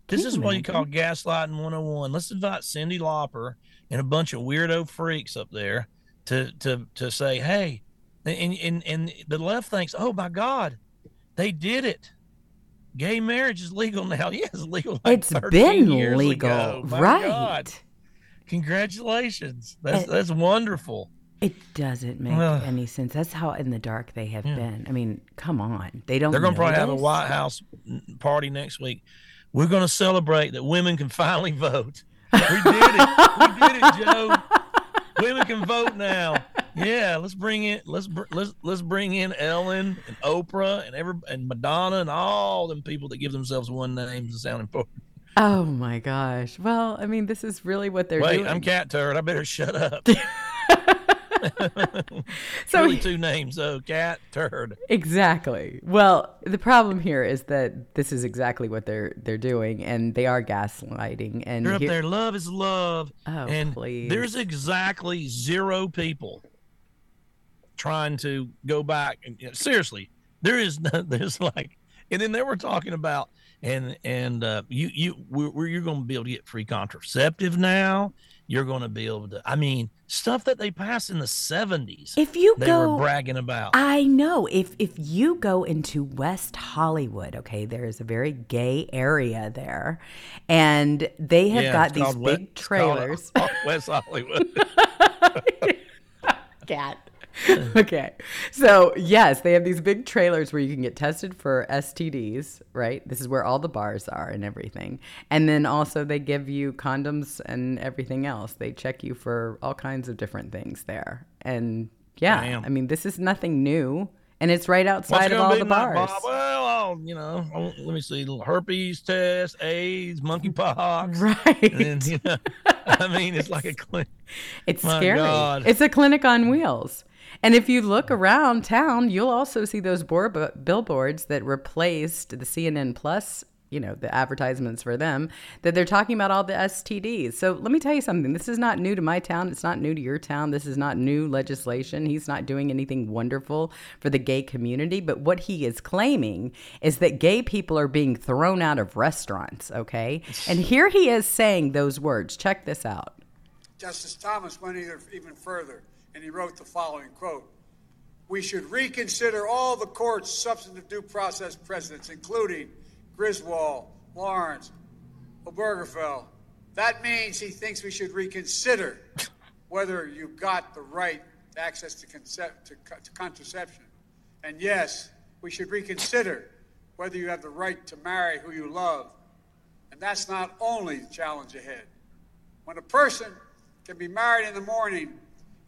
[0.08, 2.12] This is what you call gaslighting 101.
[2.12, 3.54] Let's invite Cyndi Lauper
[3.92, 5.88] and a bunch of weirdo freaks up there
[6.26, 7.84] to to to say, hey,
[8.26, 10.78] and and and the left thinks, oh my God,
[11.36, 12.12] they did it.
[12.98, 14.30] Gay marriage is legal now.
[14.32, 15.00] Yes, it's legal.
[15.06, 16.84] Like It's 13 been legal.
[16.84, 17.26] Right?
[17.28, 17.72] God.
[18.48, 19.78] Congratulations.
[19.82, 21.10] That's It- that's wonderful.
[21.40, 22.62] It doesn't make Ugh.
[22.66, 23.14] any sense.
[23.14, 24.56] That's how in the dark they have Yeah.
[24.56, 24.86] been.
[24.88, 26.04] I mean, come on.
[26.06, 26.96] They don't They're going to probably have a?
[26.96, 27.64] White House
[28.20, 29.04] party next week.
[29.52, 32.04] We're going to celebrate that women can finally vote.
[32.32, 33.10] We did it.
[33.40, 34.36] We did it, Joe.
[35.20, 36.36] Women can vote now.
[36.76, 41.16] Yeah, let's bring in let's br- let's let's bring in Ellen and Oprah and every
[41.28, 45.02] and Madonna and all them people that give themselves one name and sound important.
[45.38, 46.60] Oh my gosh.
[46.60, 48.48] Well, I mean, this is really what they're Wait, doing.
[48.48, 49.16] I'm Cat Turd.
[49.18, 50.08] I better shut up.
[52.68, 53.80] so really two names, though.
[53.80, 54.78] Cat Turd.
[54.90, 55.80] Exactly.
[55.84, 60.26] Well, the problem here is that this is exactly what they're they're doing, and they
[60.28, 61.44] are gaslighting.
[61.46, 62.04] And They're up here- there.
[62.04, 63.12] Love is love.
[63.26, 64.10] Oh, and please.
[64.10, 66.44] there's exactly zero people
[67.82, 69.18] trying to go back.
[69.26, 70.10] And you know, seriously,
[70.44, 71.78] there is no, there's like,
[72.12, 73.30] and then they were talking about
[73.64, 76.66] and and uh, you you we're, we're, you're going to be able to get free
[76.66, 78.14] contraceptive now.
[78.48, 79.42] You're going to be able to.
[79.46, 82.18] I mean, stuff that they passed in the 70s.
[82.18, 83.72] If you they go, were bragging about.
[83.76, 84.46] I know.
[84.48, 90.02] If if you go into West Hollywood, okay, there is a very gay area there,
[90.50, 93.32] and they have Yeah, got these West- big called trailers.
[93.66, 94.50] West Hollywood.
[96.68, 97.10] cat.
[97.76, 98.14] okay.
[98.52, 103.08] So, yes, they have these big trailers where you can get tested for STDs, right?
[103.08, 105.00] This is where all the bars are and everything.
[105.30, 108.54] And then also they give you condoms and everything else.
[108.54, 111.26] They check you for all kinds of different things there.
[111.42, 112.66] And yeah, Damn.
[112.66, 114.10] I mean, this is nothing new.
[114.40, 116.10] And it's right outside of all the bars.
[116.24, 121.64] Well, I'll, you know, I'll- let me see, herpes test, AIDS, monkeypox, Right.
[121.74, 122.38] And then, you know,
[122.88, 124.08] I mean, it's like a clinic.
[124.66, 125.18] It's My scary.
[125.20, 125.64] God.
[125.68, 127.06] It's a clinic on wheels.
[127.44, 132.46] And if you look around town, you'll also see those board, billboards that replaced the
[132.46, 135.30] CNN Plus, you know, the advertisements for them,
[135.62, 137.36] that they're talking about all the STDs.
[137.36, 138.34] So let me tell you something.
[138.34, 139.48] This is not new to my town.
[139.48, 140.52] It's not new to your town.
[140.52, 142.06] This is not new legislation.
[142.06, 145.00] He's not doing anything wonderful for the gay community.
[145.00, 149.72] But what he is claiming is that gay people are being thrown out of restaurants,
[149.72, 150.22] okay?
[150.50, 152.36] And here he is saying those words.
[152.36, 153.14] Check this out.
[153.78, 154.78] Justice Thomas went
[155.14, 155.82] even further,
[156.14, 157.50] and he wrote the following quote
[158.28, 162.70] We should reconsider all the court's substantive due process precedents, including
[163.16, 164.72] Griswold, Lawrence,
[165.46, 166.26] Obergefell.
[166.76, 169.00] That means he thinks we should reconsider
[169.70, 171.22] whether you got the right
[171.58, 173.84] access to, concept, to, to contraception.
[174.44, 175.10] And yes,
[175.42, 176.50] we should reconsider
[176.96, 179.08] whether you have the right to marry who you love.
[179.92, 181.84] And that's not only the challenge ahead.
[182.64, 183.32] When a person
[183.86, 185.20] can be married in the morning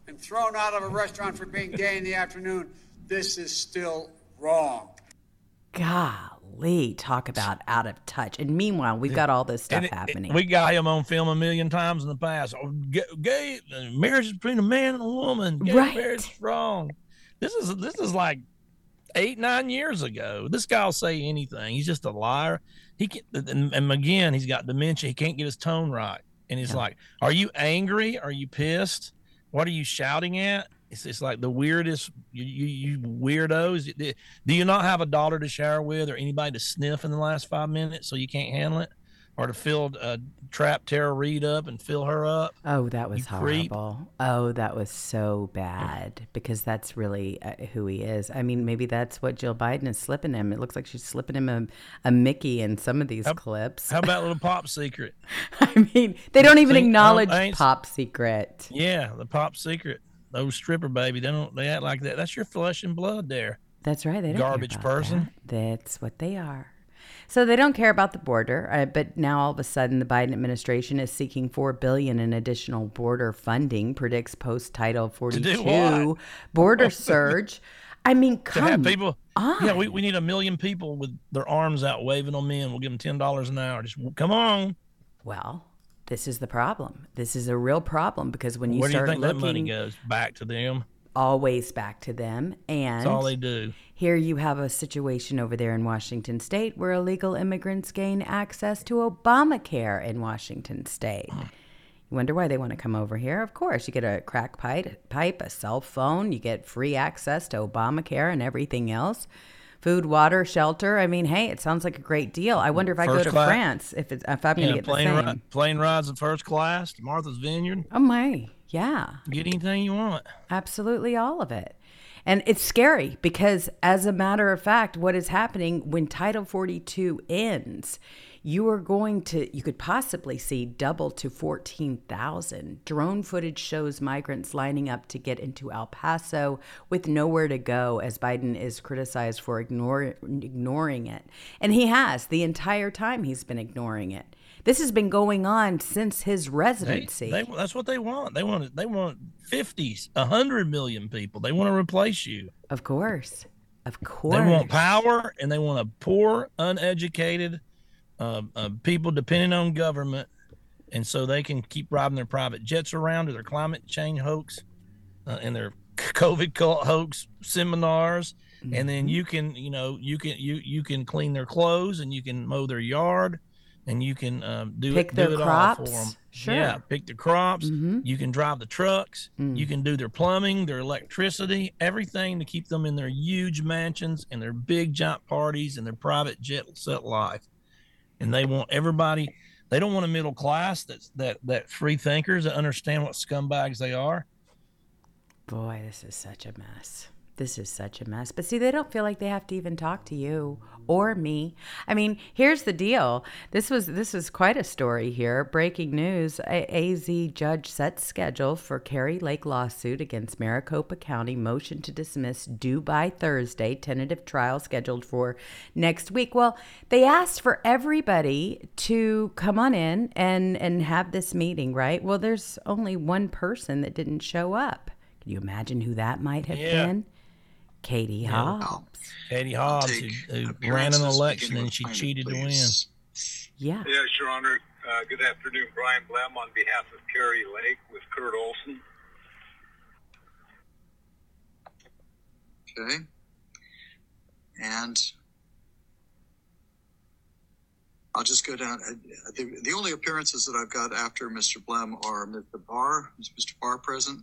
[0.06, 2.70] and thrown out of a restaurant for being gay in the afternoon,
[3.06, 4.90] this is still wrong.
[5.72, 8.38] Golly, talk about out of touch.
[8.38, 10.32] And meanwhile, we've got all this stuff And it- it- happening.
[10.32, 12.54] we got him on film a million times in the past.
[12.60, 15.58] Oh, gay, gay uh, marriage is between a man and a woman.
[15.58, 15.94] Gay Right.
[15.96, 16.92] marriage is wrong.
[17.40, 18.38] This is this is like
[19.16, 20.46] eight nine years ago.
[20.48, 21.74] This guy will say anything.
[21.74, 22.60] He's just a liar.
[22.96, 25.08] He can, and, and again, he's got dementia.
[25.08, 26.20] He can't get his tone right.
[26.48, 28.18] And he's like, "Are you angry?
[28.18, 29.12] Are you pissed?
[29.54, 32.10] What are you shouting at?" It's, it's like the weirdest.
[32.32, 34.14] You, you, you weirdos.
[34.44, 37.18] Do you not have a daughter to shower with, or anybody to sniff in the
[37.18, 38.90] last five minutes, so you can't handle it,
[39.36, 40.16] or to fill uh,
[40.50, 42.54] trap Tara Reade up and fill her up?
[42.64, 43.72] oh, that was you creep.
[43.72, 44.08] horrible.
[44.20, 48.30] Oh, that was so bad because that's really uh, who he is.
[48.32, 50.52] I mean, maybe that's what Jill Biden is slipping him.
[50.52, 51.66] It looks like she's slipping him a,
[52.04, 53.90] a Mickey in some of these clips.
[53.90, 55.14] How about a little pop secret?
[55.60, 58.68] I mean, they don't even See, acknowledge ain't- Pop Secret.
[58.70, 60.00] Yeah, the pop secret.
[60.30, 62.16] Those stripper baby, they don't they act like that.
[62.16, 63.60] That's your flesh and blood there.
[63.84, 64.20] That's right.
[64.22, 65.28] They don't Garbage person.
[65.46, 65.56] that.
[65.78, 66.66] That's what they are.
[67.26, 70.04] So they don't care about the border, uh, but now all of a sudden the
[70.04, 73.94] Biden administration is seeking four billion in additional border funding.
[73.94, 75.62] Predicts post Title Forty do Two
[76.08, 76.18] what?
[76.52, 77.60] border surge.
[78.06, 79.64] I mean, come people, on.
[79.64, 82.70] yeah, we, we need a million people with their arms out waving on men.
[82.70, 83.82] We'll give them ten dollars an hour.
[83.82, 84.76] Just come on.
[85.24, 85.64] Well,
[86.06, 87.06] this is the problem.
[87.14, 89.62] This is a real problem because when you Where do you start think that money
[89.62, 89.96] goes?
[90.06, 90.84] Back to them.
[91.14, 93.72] Always back to them, and That's all they do.
[93.94, 98.82] Here you have a situation over there in Washington state where illegal immigrants gain access
[98.84, 101.30] to Obamacare in Washington state.
[101.32, 103.42] You wonder why they want to come over here?
[103.42, 107.48] Of course, you get a crack pipe, pipe, a cell phone, you get free access
[107.48, 109.26] to Obamacare and everything else.
[109.80, 110.98] Food, water, shelter.
[110.98, 112.58] I mean, hey, it sounds like a great deal.
[112.58, 113.48] I wonder if I go to class.
[113.48, 115.26] France if it's if I'm going to get the plane, same.
[115.26, 117.84] ri- plane rides in first class to Martha's Vineyard.
[117.92, 119.18] Oh my, yeah.
[119.30, 120.26] Get anything you want.
[120.50, 121.76] Absolutely all of it.
[122.26, 127.20] And it's scary because, as a matter of fact, what is happening when Title 42
[127.28, 128.00] ends,
[128.42, 132.84] you are going to, you could possibly see double to 14,000.
[132.84, 136.58] Drone footage shows migrants lining up to get into El Paso
[136.90, 141.24] with nowhere to go as Biden is criticized for ignore, ignoring it.
[141.60, 144.26] And he has the entire time he's been ignoring it.
[144.64, 147.30] This has been going on since his residency.
[147.30, 148.34] They, they, that's what they want.
[148.34, 151.40] They want they want fifties, a hundred million people.
[151.40, 152.48] They want to replace you.
[152.70, 153.44] Of course,
[153.84, 154.36] of course.
[154.36, 157.60] They want power, and they want a poor, uneducated
[158.18, 160.28] uh, uh, people depending on government,
[160.92, 164.60] and so they can keep riding their private jets around to their climate change hoax
[165.26, 168.34] uh, and their COVID hoax seminars.
[168.64, 168.74] Mm-hmm.
[168.76, 169.08] And then mm-hmm.
[169.08, 172.46] you can, you know, you can you you can clean their clothes and you can
[172.46, 173.40] mow their yard
[173.86, 175.80] and you can um, do pick it, their do it crops.
[175.80, 176.08] all for them.
[176.30, 176.54] Sure.
[176.54, 177.66] Yeah, pick the crops.
[177.66, 178.00] Mm-hmm.
[178.02, 179.30] You can drive the trucks.
[179.38, 179.56] Mm.
[179.56, 184.26] You can do their plumbing, their electricity, everything to keep them in their huge mansions
[184.30, 187.46] and their big giant parties and their private jet set life.
[188.20, 189.28] And they want everybody.
[189.68, 193.78] They don't want a middle class that's that that free thinkers that understand what scumbags
[193.78, 194.26] they are.
[195.46, 198.32] Boy, this is such a mess this is such a mess.
[198.32, 201.54] But see, they don't feel like they have to even talk to you or me.
[201.88, 203.24] I mean, here's the deal.
[203.52, 205.42] This was this is quite a story here.
[205.44, 211.34] Breaking news: a- AZ judge sets schedule for Kari Lake lawsuit against Maricopa County.
[211.36, 213.74] Motion to dismiss due by Thursday.
[213.74, 215.36] Tentative trial scheduled for
[215.74, 216.34] next week.
[216.34, 216.56] Well,
[216.90, 222.04] they asked for everybody to come on in and and have this meeting, right?
[222.04, 224.90] Well, there's only one person that didn't show up.
[225.22, 226.86] Can you imagine who that might have Yeah.
[226.86, 227.04] been?
[227.84, 228.98] Katie Hobbs.
[229.28, 232.50] Katie Hobbs, who, who ran an election and she cheated to win.
[233.58, 233.84] Yeah.
[233.86, 234.58] Yes, Your Honor.
[234.88, 235.66] Uh, good afternoon.
[235.74, 238.80] Bryan Blehm on behalf of Kari Lake with Kurt Olsen.
[242.78, 243.04] Okay.
[244.62, 244.98] And
[248.14, 248.78] I'll just go down.
[249.36, 251.58] The, the only appearances that I've got after Mr.
[251.58, 252.64] Blehm are Mr.
[252.66, 253.10] Barr.
[253.18, 253.54] Is Mr.
[253.60, 254.22] Barr present?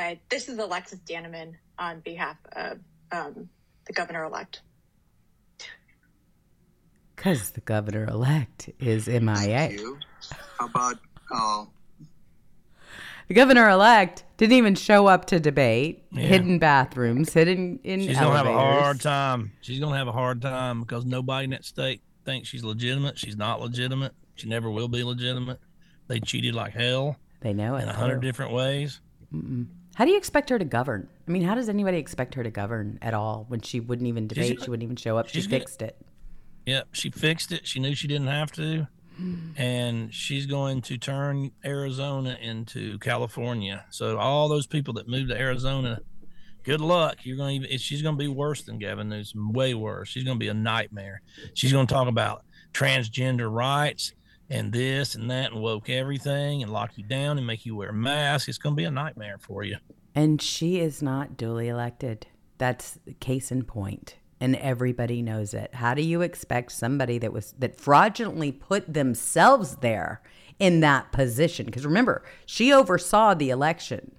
[0.00, 2.78] Hi, this is Alexis Danneman on behalf of
[3.12, 3.50] um,
[3.86, 4.62] the governor elect.
[7.14, 9.36] Because the governor elect is MIA.
[9.36, 9.98] Thank you.
[10.58, 10.98] How about
[11.30, 11.66] uh,
[13.28, 16.02] The governor elect didn't even show up to debate.
[16.12, 16.22] Yeah.
[16.22, 19.52] Hidden bathrooms, hidden in She's gonna have a hard time.
[19.60, 23.18] She's gonna have a hard time because nobody in that state thinks she's legitimate.
[23.18, 24.14] She's not legitimate.
[24.36, 25.60] She never will be legitimate.
[26.08, 27.82] They cheated like hell They know it.
[27.82, 29.02] in a hundred different ways.
[30.00, 31.10] How do you expect her to govern?
[31.28, 34.28] I mean, how does anybody expect her to govern at all when she wouldn't even
[34.28, 34.56] debate?
[34.56, 35.28] gonna- she wouldn't even show up.
[35.28, 36.00] She she's gonna- fixed it.
[36.64, 37.66] Yep, she fixed it.
[37.66, 38.86] She knew she didn't have to,
[39.58, 43.84] and she's going to turn Arizona into California.
[43.90, 46.00] So all those people that moved to Arizona,
[46.64, 47.18] good luck.
[47.24, 47.76] You're going to.
[47.76, 49.52] She's going to be worse than Gavin Newsom.
[49.52, 50.08] Way worse.
[50.08, 51.20] She's going to be a nightmare.
[51.52, 54.14] She's going to talk about transgender rights
[54.50, 57.90] and this and that and woke everything and lock you down and make you wear
[57.90, 58.48] a mask.
[58.48, 59.76] It's going to be a nightmare for you.
[60.14, 62.26] And she is not duly elected.
[62.58, 64.16] That's case in point.
[64.40, 65.74] And everybody knows it.
[65.74, 70.22] How do you expect somebody that was that fraudulently put themselves there
[70.58, 71.66] in that position?
[71.66, 74.12] Because remember, she oversaw the election.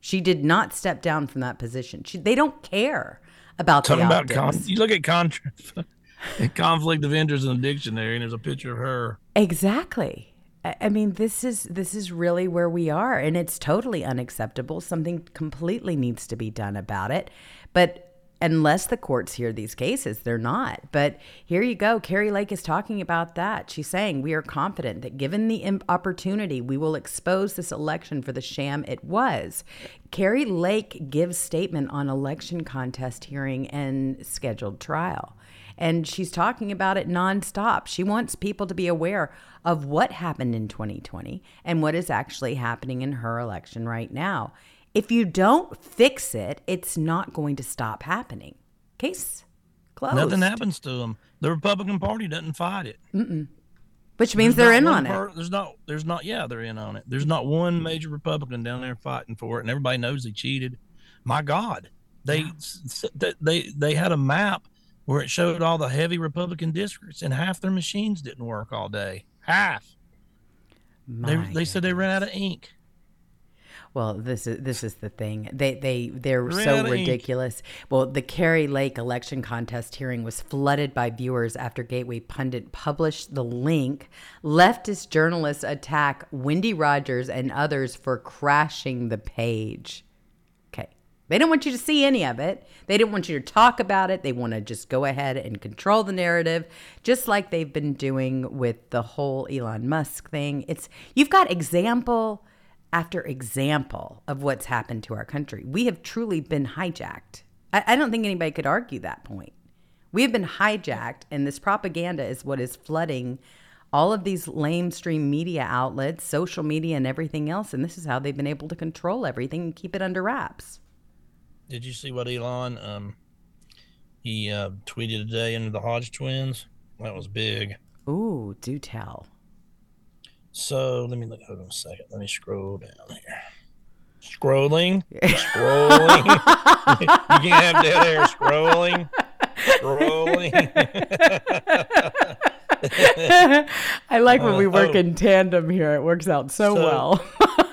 [0.00, 2.04] She did not step down from that position.
[2.04, 3.20] She, they don't care
[3.58, 5.50] about Talking the about con- you look at contra-
[6.54, 9.18] conflict of interest in the dictionary, and there's a picture of her.
[9.36, 10.32] Exactly.
[10.80, 14.80] I mean, this is this is really where we are, and it's totally unacceptable.
[14.80, 17.30] Something completely needs to be done about it.
[17.72, 20.80] But unless the courts hear these cases, they're not.
[20.90, 22.00] But here you go.
[22.00, 23.70] Kari Lake is talking about that.
[23.70, 28.32] She's saying we are confident that given the opportunity, we will expose this election for
[28.32, 29.62] the sham it was.
[30.10, 35.35] Kari Lake gives statement on election contest hearing and scheduled trial
[35.78, 37.86] and she's talking about it nonstop.
[37.86, 39.32] She wants people to be aware
[39.64, 44.52] of what happened in 2020 and what is actually happening in her election right now.
[44.94, 48.54] If you don't fix it, it's not going to stop happening.
[48.98, 49.44] Case
[49.94, 50.16] closed.
[50.16, 51.18] Nothing happens to them.
[51.40, 52.98] The Republican Party doesn't fight it.
[54.16, 55.10] Which means There's they're in on it.
[55.10, 55.74] per- There's not.
[55.86, 56.24] There's not.
[56.24, 57.04] Yeah, they're in on it.
[57.06, 60.78] There's not one major Republican down there fighting for it, and everybody knows they cheated.
[61.24, 61.90] My God,
[62.24, 62.46] they
[63.14, 64.66] they they they had a map
[65.06, 68.88] where it showed all the heavy Republican districts and half their machines didn't work all
[68.88, 69.24] day.
[69.40, 69.96] Half.
[71.08, 72.72] they My they said they ran out of ink.
[73.94, 75.48] Well, this is this is the thing.
[75.52, 76.90] They they they're Ran so of ink.
[76.90, 77.62] ridiculous.
[77.88, 83.34] Well, the Kari Lake election contest hearing was flooded by viewers after Gateway pundit published
[83.34, 84.10] the link.
[84.44, 90.04] Leftist journalists attack Wendy Rogers and others for crashing the page.
[91.28, 92.66] They didn't want you to see any of it.
[92.86, 94.22] They didn't want you to talk about it.
[94.22, 96.66] They want to just go ahead and control the narrative,
[97.02, 100.64] just like they've been doing with the whole Elon Musk thing.
[100.68, 102.44] It's you've got example
[102.92, 105.64] after example of what's happened to our country.
[105.66, 107.42] We have truly been hijacked.
[107.72, 109.52] I, I don't think anybody could argue that point.
[110.12, 113.38] We have been hijacked, and this propaganda is what is flooding
[113.92, 117.72] all of these lamestream media outlets, social media, and everything else.
[117.72, 120.80] And this is how they've been able to control everything and keep it under wraps.
[121.68, 123.16] Did you see what Elon um
[124.22, 126.66] he uh, tweeted today into the Hodge twins?
[127.00, 127.76] That was big.
[128.08, 129.26] Ooh, do tell.
[130.52, 131.40] So let me look.
[131.46, 132.06] Hold on a second.
[132.10, 133.42] Let me scroll down here.
[134.22, 136.26] Scrolling, scrolling.
[137.44, 138.24] you can't have dead air.
[138.24, 139.08] Scrolling,
[139.56, 140.52] scrolling.
[144.10, 144.98] I like when we Uh, work oh.
[144.98, 145.94] in tandem here.
[145.94, 147.24] It works out so, So- well.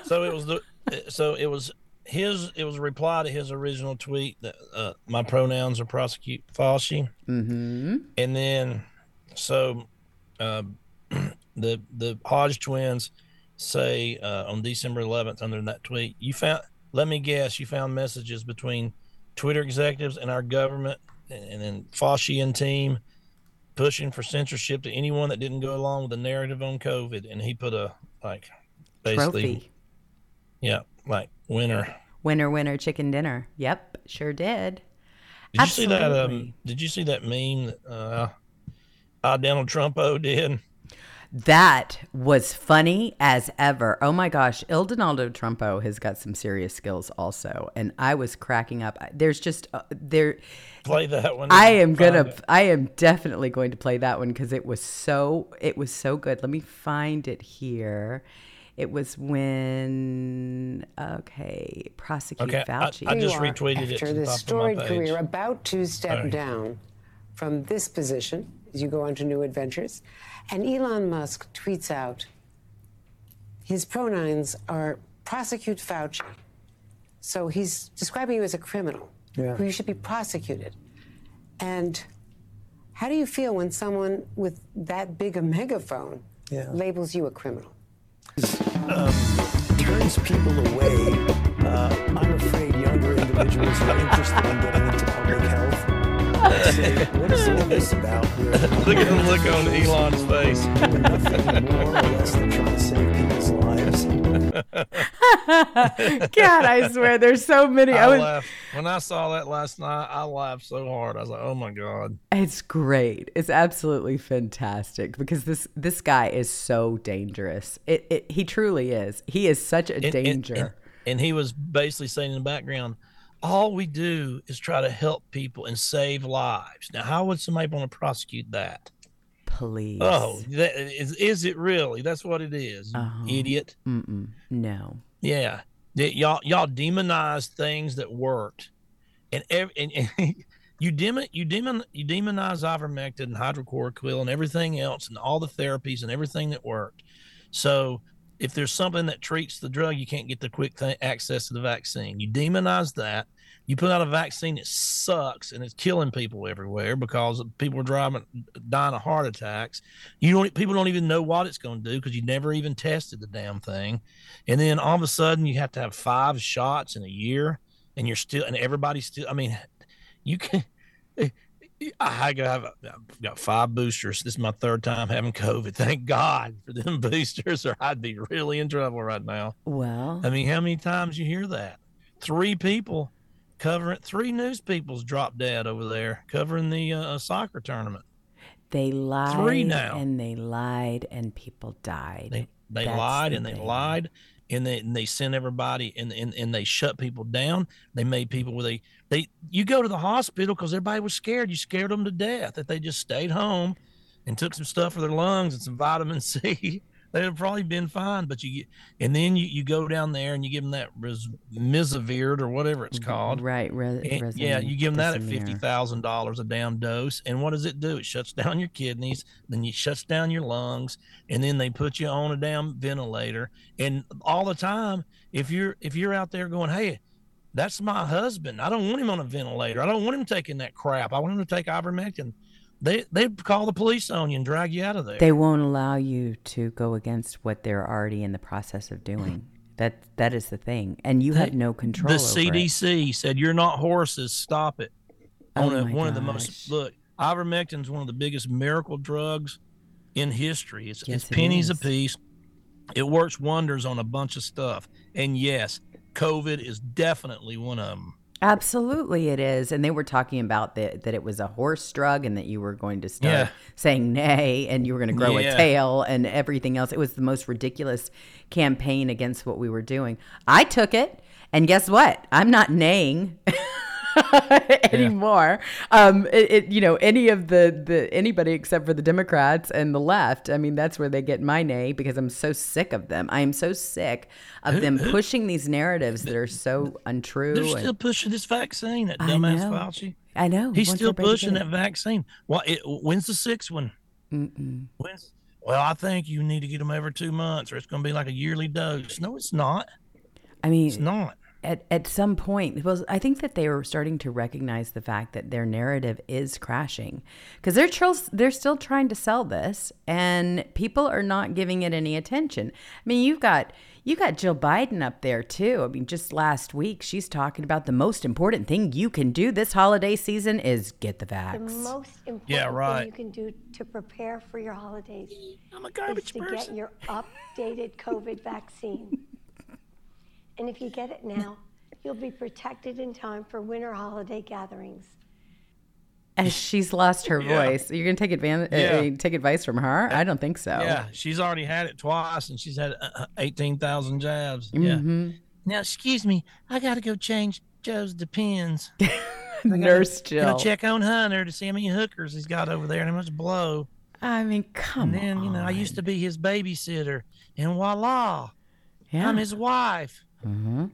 [0.04, 0.60] so it was the.
[1.08, 1.72] So it was
[2.06, 2.52] his.
[2.54, 7.08] It was a reply to his original tweet that uh, my pronouns are prosecute Fauci.
[7.28, 7.96] mm-hmm.
[8.16, 8.82] and then
[9.34, 9.88] so
[10.40, 10.62] uh,
[11.56, 13.10] the the Hodge twins
[13.56, 16.60] say uh, on December 11th under that tweet, you found.
[16.92, 18.92] Let me guess, you found messages between
[19.34, 23.00] Twitter executives and our government, and, and then Fauci and team
[23.74, 27.30] pushing for censorship to anyone that didn't go along with the narrative on COVID.
[27.30, 27.92] And he put a
[28.22, 28.48] like
[29.02, 29.72] basically, Trophy.
[30.64, 31.94] Yeah, like winner.
[32.22, 33.48] Winner, winner, chicken dinner.
[33.58, 34.80] Yep, sure did.
[35.52, 36.10] Did you see that?
[36.10, 38.28] Um, did you see that meme that uh,
[39.22, 40.58] uh, Donald Trumpo did?
[41.32, 43.98] That was funny as ever.
[44.00, 48.36] Oh my gosh, Il Donaldo Trumpo has got some serious skills also, and I was
[48.36, 48.96] cracking up.
[49.12, 50.38] There's just uh, there.
[50.84, 51.48] Play that one.
[51.50, 52.26] I am gonna.
[52.26, 52.40] it.
[52.48, 55.48] I am definitely going to play that one because it was so.
[55.60, 56.40] It was so good.
[56.40, 58.22] Let me find it here.
[58.76, 63.06] It was when okay, prosecute Okay, Fauci.
[63.06, 65.16] I just You are, retweeted it after to the this top of my storied career,
[65.18, 66.30] about to step Sorry.
[66.30, 66.78] down
[67.34, 70.02] from this position as you go on to new adventures.
[70.50, 72.26] And Elon Musk tweets out
[73.64, 76.20] his pronouns are prosecute Fauci.
[77.20, 79.54] So he's describing you as a criminal Yeah.
[79.54, 80.74] who you should be prosecuted.
[81.60, 82.02] And
[82.92, 86.70] how do you feel when someone with that big a megaphone Yeah.
[86.72, 87.70] labels you a criminal?
[89.78, 91.12] Turns people away.
[91.60, 95.94] Uh, I'm afraid younger individuals are interested in getting into public health
[96.72, 98.24] say, what is all this about?
[98.86, 100.64] Look at the look on Elon's face.
[100.64, 104.04] doing nothing more or less than trying to save people's lives.
[105.46, 107.92] God, I swear, there's so many.
[107.92, 110.06] I I was, laughed when I saw that last night.
[110.10, 111.16] I laughed so hard.
[111.16, 113.30] I was like, "Oh my god!" It's great.
[113.34, 117.78] It's absolutely fantastic because this this guy is so dangerous.
[117.86, 119.22] It, it he truly is.
[119.26, 120.54] He is such a And- and- danger.
[120.54, 120.70] And,
[121.06, 122.96] and he was basically saying in the background,
[123.42, 127.68] "All we do is try to help people and save lives." Now, how would somebody
[127.68, 128.90] want to prosecute that?
[129.46, 129.98] Please.
[130.00, 132.02] Oh, that, is is it really?
[132.02, 133.24] That's what it is, Uh-huh.
[133.28, 133.76] idiot.
[133.86, 134.28] Mm-mm.
[134.50, 134.96] No.
[135.24, 135.62] Yeah,
[135.94, 138.68] y'all y'all demonize things that worked,
[139.32, 140.34] and and, and
[140.78, 145.48] you demon you demon you demonize ivermectin and hydrochloroquine and everything else and all the
[145.48, 147.04] therapies and everything that worked.
[147.52, 148.02] So
[148.38, 151.54] if there's something that treats the drug, you can't get the quick th- access to
[151.54, 152.20] the vaccine.
[152.20, 153.26] You demonize that.
[153.66, 157.84] You put out a vaccine that sucks and it's killing people everywhere because people are
[157.84, 158.24] driving,
[158.68, 159.80] dying of heart attacks.
[160.20, 162.74] You don't, people don't even know what it's going to do because you never even
[162.74, 164.02] tested the damn thing.
[164.46, 167.58] And then all of a sudden, you have to have five shots in a year,
[167.96, 169.26] and you're still, and everybody's still.
[169.28, 169.56] I mean,
[170.24, 170.64] you can.
[172.00, 174.22] I got I've got five boosters.
[174.22, 175.74] This is my third time having COVID.
[175.74, 179.54] Thank God for them boosters, or I'd be really in trouble right now.
[179.64, 181.78] Well, I mean, how many times you hear that?
[182.20, 183.10] Three people
[183.58, 188.04] covering three news people's dropped dead over there covering the uh, soccer tournament.
[188.70, 189.96] they lied Three now.
[189.98, 192.28] and they lied and people died.
[192.30, 194.10] They they lied the and they lied
[194.50, 197.66] and they and they sent everybody and, and and they shut people down.
[197.94, 201.50] They made people where they they you go to the hospital because everybody was scared.
[201.50, 202.58] You scared them to death.
[202.58, 203.76] If they just stayed home
[204.26, 206.82] and took some stuff for their lungs and some vitamin C,
[207.14, 208.26] they'd have probably been fine.
[208.26, 208.66] But you get,
[208.98, 212.84] and then you, you go down there and you give them that res, or whatever
[212.84, 213.08] it's mm-hmm.
[213.10, 213.40] called.
[213.40, 213.72] Right.
[213.72, 217.40] Re- And- yeah, you give them that at fifty thousand dollars a damn dose, and
[217.40, 217.96] what does it do?
[217.98, 220.98] It shuts down your kidneys, then it shuts down your lungs,
[221.30, 223.50] and then they put you on a damn ventilator.
[223.78, 226.98] And all the time, if you're if you're out there going, hey,
[227.54, 228.60] that's my husband.
[228.60, 229.80] I don't want him on a ventilator.
[229.80, 231.12] I don't want him taking that crap.
[231.12, 232.32] I want him to take ivermectin.
[232.84, 235.18] They they call the police on you and drag you out of there.
[235.18, 239.46] They won't allow you to go against what they're already in the process of doing.
[239.76, 242.06] That that is the thing, and you have no control.
[242.16, 242.52] the over it.
[242.52, 244.30] CDC said you're not horses.
[244.30, 244.92] Stop it.
[245.56, 249.58] Oh On a, one of the most look, ivermectin's one of the biggest miracle drugs
[250.14, 250.90] in history.
[250.90, 251.78] It's Yes, it's it pennies is.
[251.78, 252.16] a piece.
[252.94, 254.88] It works wonders on a bunch of stuff.
[255.12, 255.80] And yes,
[256.12, 258.14] COVID is definitely one of them.
[258.44, 259.72] Absolutely, it is.
[259.72, 262.60] And they were talking about that that it was a horse drug, and that you
[262.60, 263.48] were going to start Yeah.
[263.74, 265.54] saying nay, and you were going to grow Yeah.
[265.54, 266.92] a tail, and everything else.
[266.92, 268.10] It was the most ridiculous
[268.50, 270.18] campaign against what we were doing.
[270.46, 271.20] I took it,
[271.54, 272.26] and guess what?
[272.30, 273.36] I'm not naying.
[274.92, 275.60] anymore.
[275.90, 279.94] Um, it, it, you know, any of the, the anybody except for the Democrats and
[279.94, 280.50] the left.
[280.50, 283.28] I mean, that's where they get my nay because I'm so sick of them.
[283.30, 284.28] I am so sick
[284.62, 287.54] of them pushing these narratives that are so untrue.
[287.54, 289.08] They're and- still pushing this vaccine.
[289.08, 289.60] That dumbass.
[289.70, 290.14] Fauci.
[290.36, 290.72] I know.
[290.72, 292.24] He's wants still pushing that vaccine.
[292.48, 293.92] Well, it, when's the sixth one?
[294.32, 294.86] Mm-mm.
[294.96, 298.02] When's, well, I think you need to get them every two months, or it's going
[298.02, 299.20] to be like a yearly dose.
[299.20, 299.88] No, it's not.
[300.62, 301.36] I mean, It's not.
[301.64, 305.32] At at some point well i think that they are starting to recognize the fact
[305.32, 307.22] that their narrative is crashing
[307.56, 311.92] because they're tr- they're still trying to sell this and people are not giving it
[311.92, 313.72] any attention i mean you've got
[314.06, 315.82] you got Jill Biden up there too.
[315.82, 319.50] I mean, just last week she's talking about the most important thing you can do
[319.50, 321.64] this holiday season is get the vaccine.
[321.68, 322.98] The most important Yeah, right.
[322.98, 325.32] thing you can do to prepare for your holidays
[325.74, 326.56] I'm a garbage is to person.
[326.58, 329.20] get your updated COVID vaccine.
[330.58, 331.56] And if you get it now,
[332.04, 335.06] you'll be protected in time for winter holiday gatherings.
[336.36, 337.64] As she's lost her Yeah.
[337.66, 339.12] voice, you're gonna take advantage, Yeah.
[339.14, 340.08] uh, take advice from her.
[340.12, 340.78] I don't think so.
[340.82, 344.70] Yeah, she's already had it twice, and she's had uh, eighteen thousand jabs.
[344.72, 344.96] Yeah.
[344.96, 345.38] Mhm.
[345.64, 348.92] Now, excuse me, I got to go change Joe's depends.
[349.64, 350.40] Nurse Joe.
[350.40, 350.58] Go Jill.
[350.58, 353.32] check on Hunter to see how many hookers he's got over there and how much
[353.32, 353.88] blow.
[354.20, 357.22] I mean, come and then, you know, I used to be his babysitter,
[357.56, 358.50] and voila,
[359.10, 359.28] Yeah.
[359.28, 360.23] I'm his wife.
[360.46, 360.86] Mm-hmm.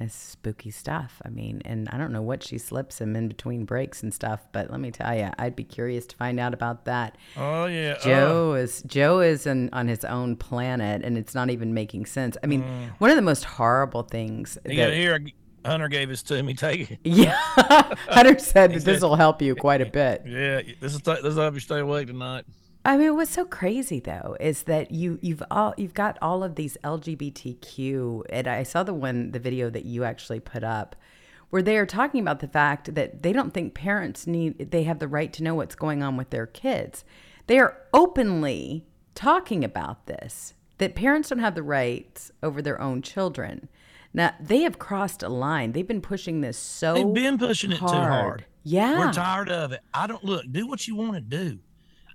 [0.00, 1.22] It's spooky stuff.
[1.24, 4.40] I mean, and I don't know what she slips him in between breaks and stuff,
[4.50, 7.16] but let me tell you, I'd be curious to find out about that.
[7.36, 11.74] Oh yeah, Joe is Joe is in, on his own planet, and it's not even
[11.74, 12.36] making sense.
[12.42, 12.62] I mean,
[12.98, 14.58] one of the most horrible things.
[14.66, 15.20] You that- here.
[15.64, 16.52] Hunter gave this to me.
[16.52, 16.98] Take it.
[17.04, 17.36] yeah,
[18.08, 20.22] Hunter said that this will help you quite a bit.
[20.26, 22.44] Yeah, this is this will help you stay awake tonight.
[22.84, 26.54] I mean, what's so crazy though is that you you've all you've got all of
[26.54, 30.94] these LGBTQ, and I saw the one the video that you actually put up,
[31.48, 34.98] where they are talking about the fact that they don't think parents need they have
[34.98, 37.04] the right to know what's going on with their kids.
[37.46, 43.00] They are openly talking about this that parents don't have the rights over their own
[43.00, 43.68] children.
[44.12, 45.72] Now they have crossed a line.
[45.72, 48.44] They've been pushing this so They've been pushing it too hard.
[48.62, 49.80] Yeah, We're tired of it.
[49.92, 51.58] I don't look, do what you want to do.